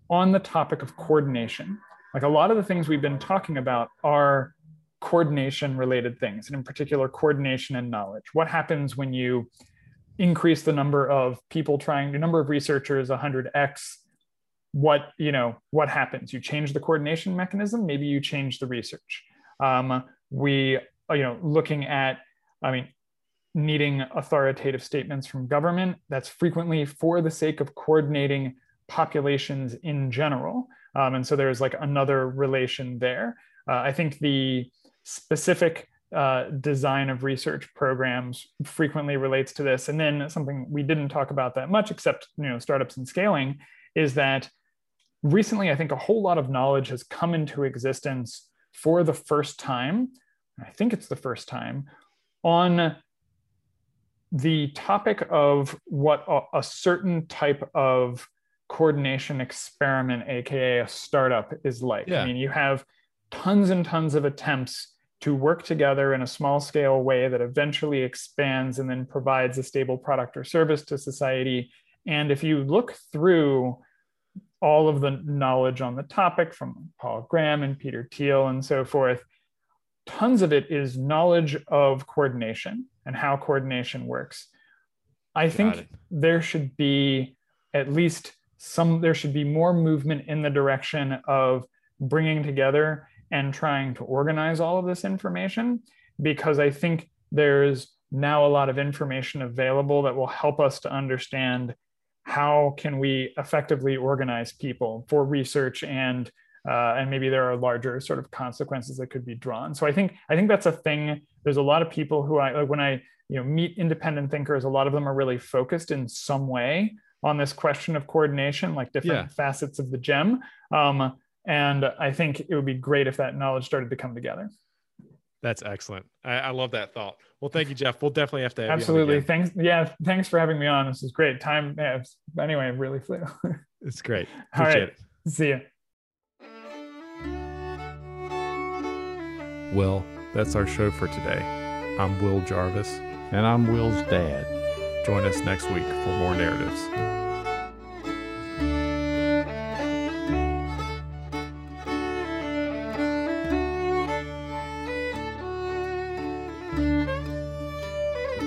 [0.09, 1.79] on the topic of coordination.
[2.13, 4.54] Like a lot of the things we've been talking about are
[5.01, 8.23] coordination related things, and in particular, coordination and knowledge.
[8.33, 9.49] What happens when you
[10.17, 13.95] increase the number of people trying, the number of researchers 100x?
[14.71, 16.33] What you know, what happens?
[16.33, 17.85] You change the coordination mechanism.
[17.85, 19.23] Maybe you change the research.
[19.63, 20.79] Um, we,
[21.09, 22.19] you know, looking at,
[22.61, 22.89] I mean,
[23.53, 25.95] needing authoritative statements from government.
[26.09, 28.55] That's frequently for the sake of coordinating
[28.87, 30.67] populations in general.
[30.93, 33.37] Um, and so there's like another relation there.
[33.69, 34.69] Uh, I think the
[35.05, 39.87] specific uh, design of research programs frequently relates to this.
[39.87, 43.59] And then something we didn't talk about that much, except you know startups and scaling,
[43.95, 44.49] is that
[45.23, 49.59] recently I think a whole lot of knowledge has come into existence for the first
[49.59, 50.09] time.
[50.59, 51.85] I think it's the first time
[52.43, 52.95] on
[54.31, 58.27] the topic of what a, a certain type of
[58.67, 62.07] coordination experiment, aka a startup, is like.
[62.07, 62.21] Yeah.
[62.21, 62.85] I mean, you have
[63.31, 68.01] tons and tons of attempts to work together in a small scale way that eventually
[68.01, 71.71] expands and then provides a stable product or service to society.
[72.05, 73.77] And if you look through
[74.61, 78.83] all of the knowledge on the topic from Paul Graham and Peter Thiel and so
[78.83, 79.23] forth,
[80.05, 84.47] tons of it is knowledge of coordination and how coordination works.
[85.33, 85.89] I Got think it.
[86.11, 87.35] there should be
[87.73, 91.65] at least some there should be more movement in the direction of
[91.99, 95.81] bringing together and trying to organize all of this information
[96.21, 100.91] because I think there's now a lot of information available that will help us to
[100.91, 101.75] understand
[102.23, 106.31] how can we effectively organize people for research and
[106.67, 109.91] uh, and maybe there are larger sort of consequences that could be drawn so i
[109.91, 112.79] think i think that's a thing there's a lot of people who i like when
[112.79, 112.93] i
[113.29, 116.95] you know meet independent thinkers a lot of them are really focused in some way
[117.25, 119.35] on this question of coordination, like different yeah.
[119.35, 120.41] facets of the gem.
[120.71, 121.17] Um,
[121.47, 124.49] and I think it would be great if that knowledge started to come together.
[125.43, 126.07] That's excellent.
[126.23, 127.17] I, I love that thought.
[127.39, 128.01] Well, thank you, Geoff.
[128.01, 128.63] We'll definitely have to.
[128.63, 129.21] Have Absolutely.
[129.21, 129.51] Thanks.
[129.55, 129.91] Yeah.
[130.03, 130.87] Thanks for having me on.
[130.87, 131.39] This is great.
[131.39, 131.75] Time.
[131.77, 132.01] Yeah,
[132.39, 133.21] anyway, it really flew.
[133.81, 134.27] it's great.
[134.53, 134.89] Appreciate All right.
[134.89, 134.99] it.
[135.27, 135.61] See you.
[139.75, 141.43] Well, that's our show for today.
[141.99, 142.97] I'm Will Jarvis.
[143.31, 144.45] And I'm Will's dad.
[145.05, 147.24] Join us next week for more narratives.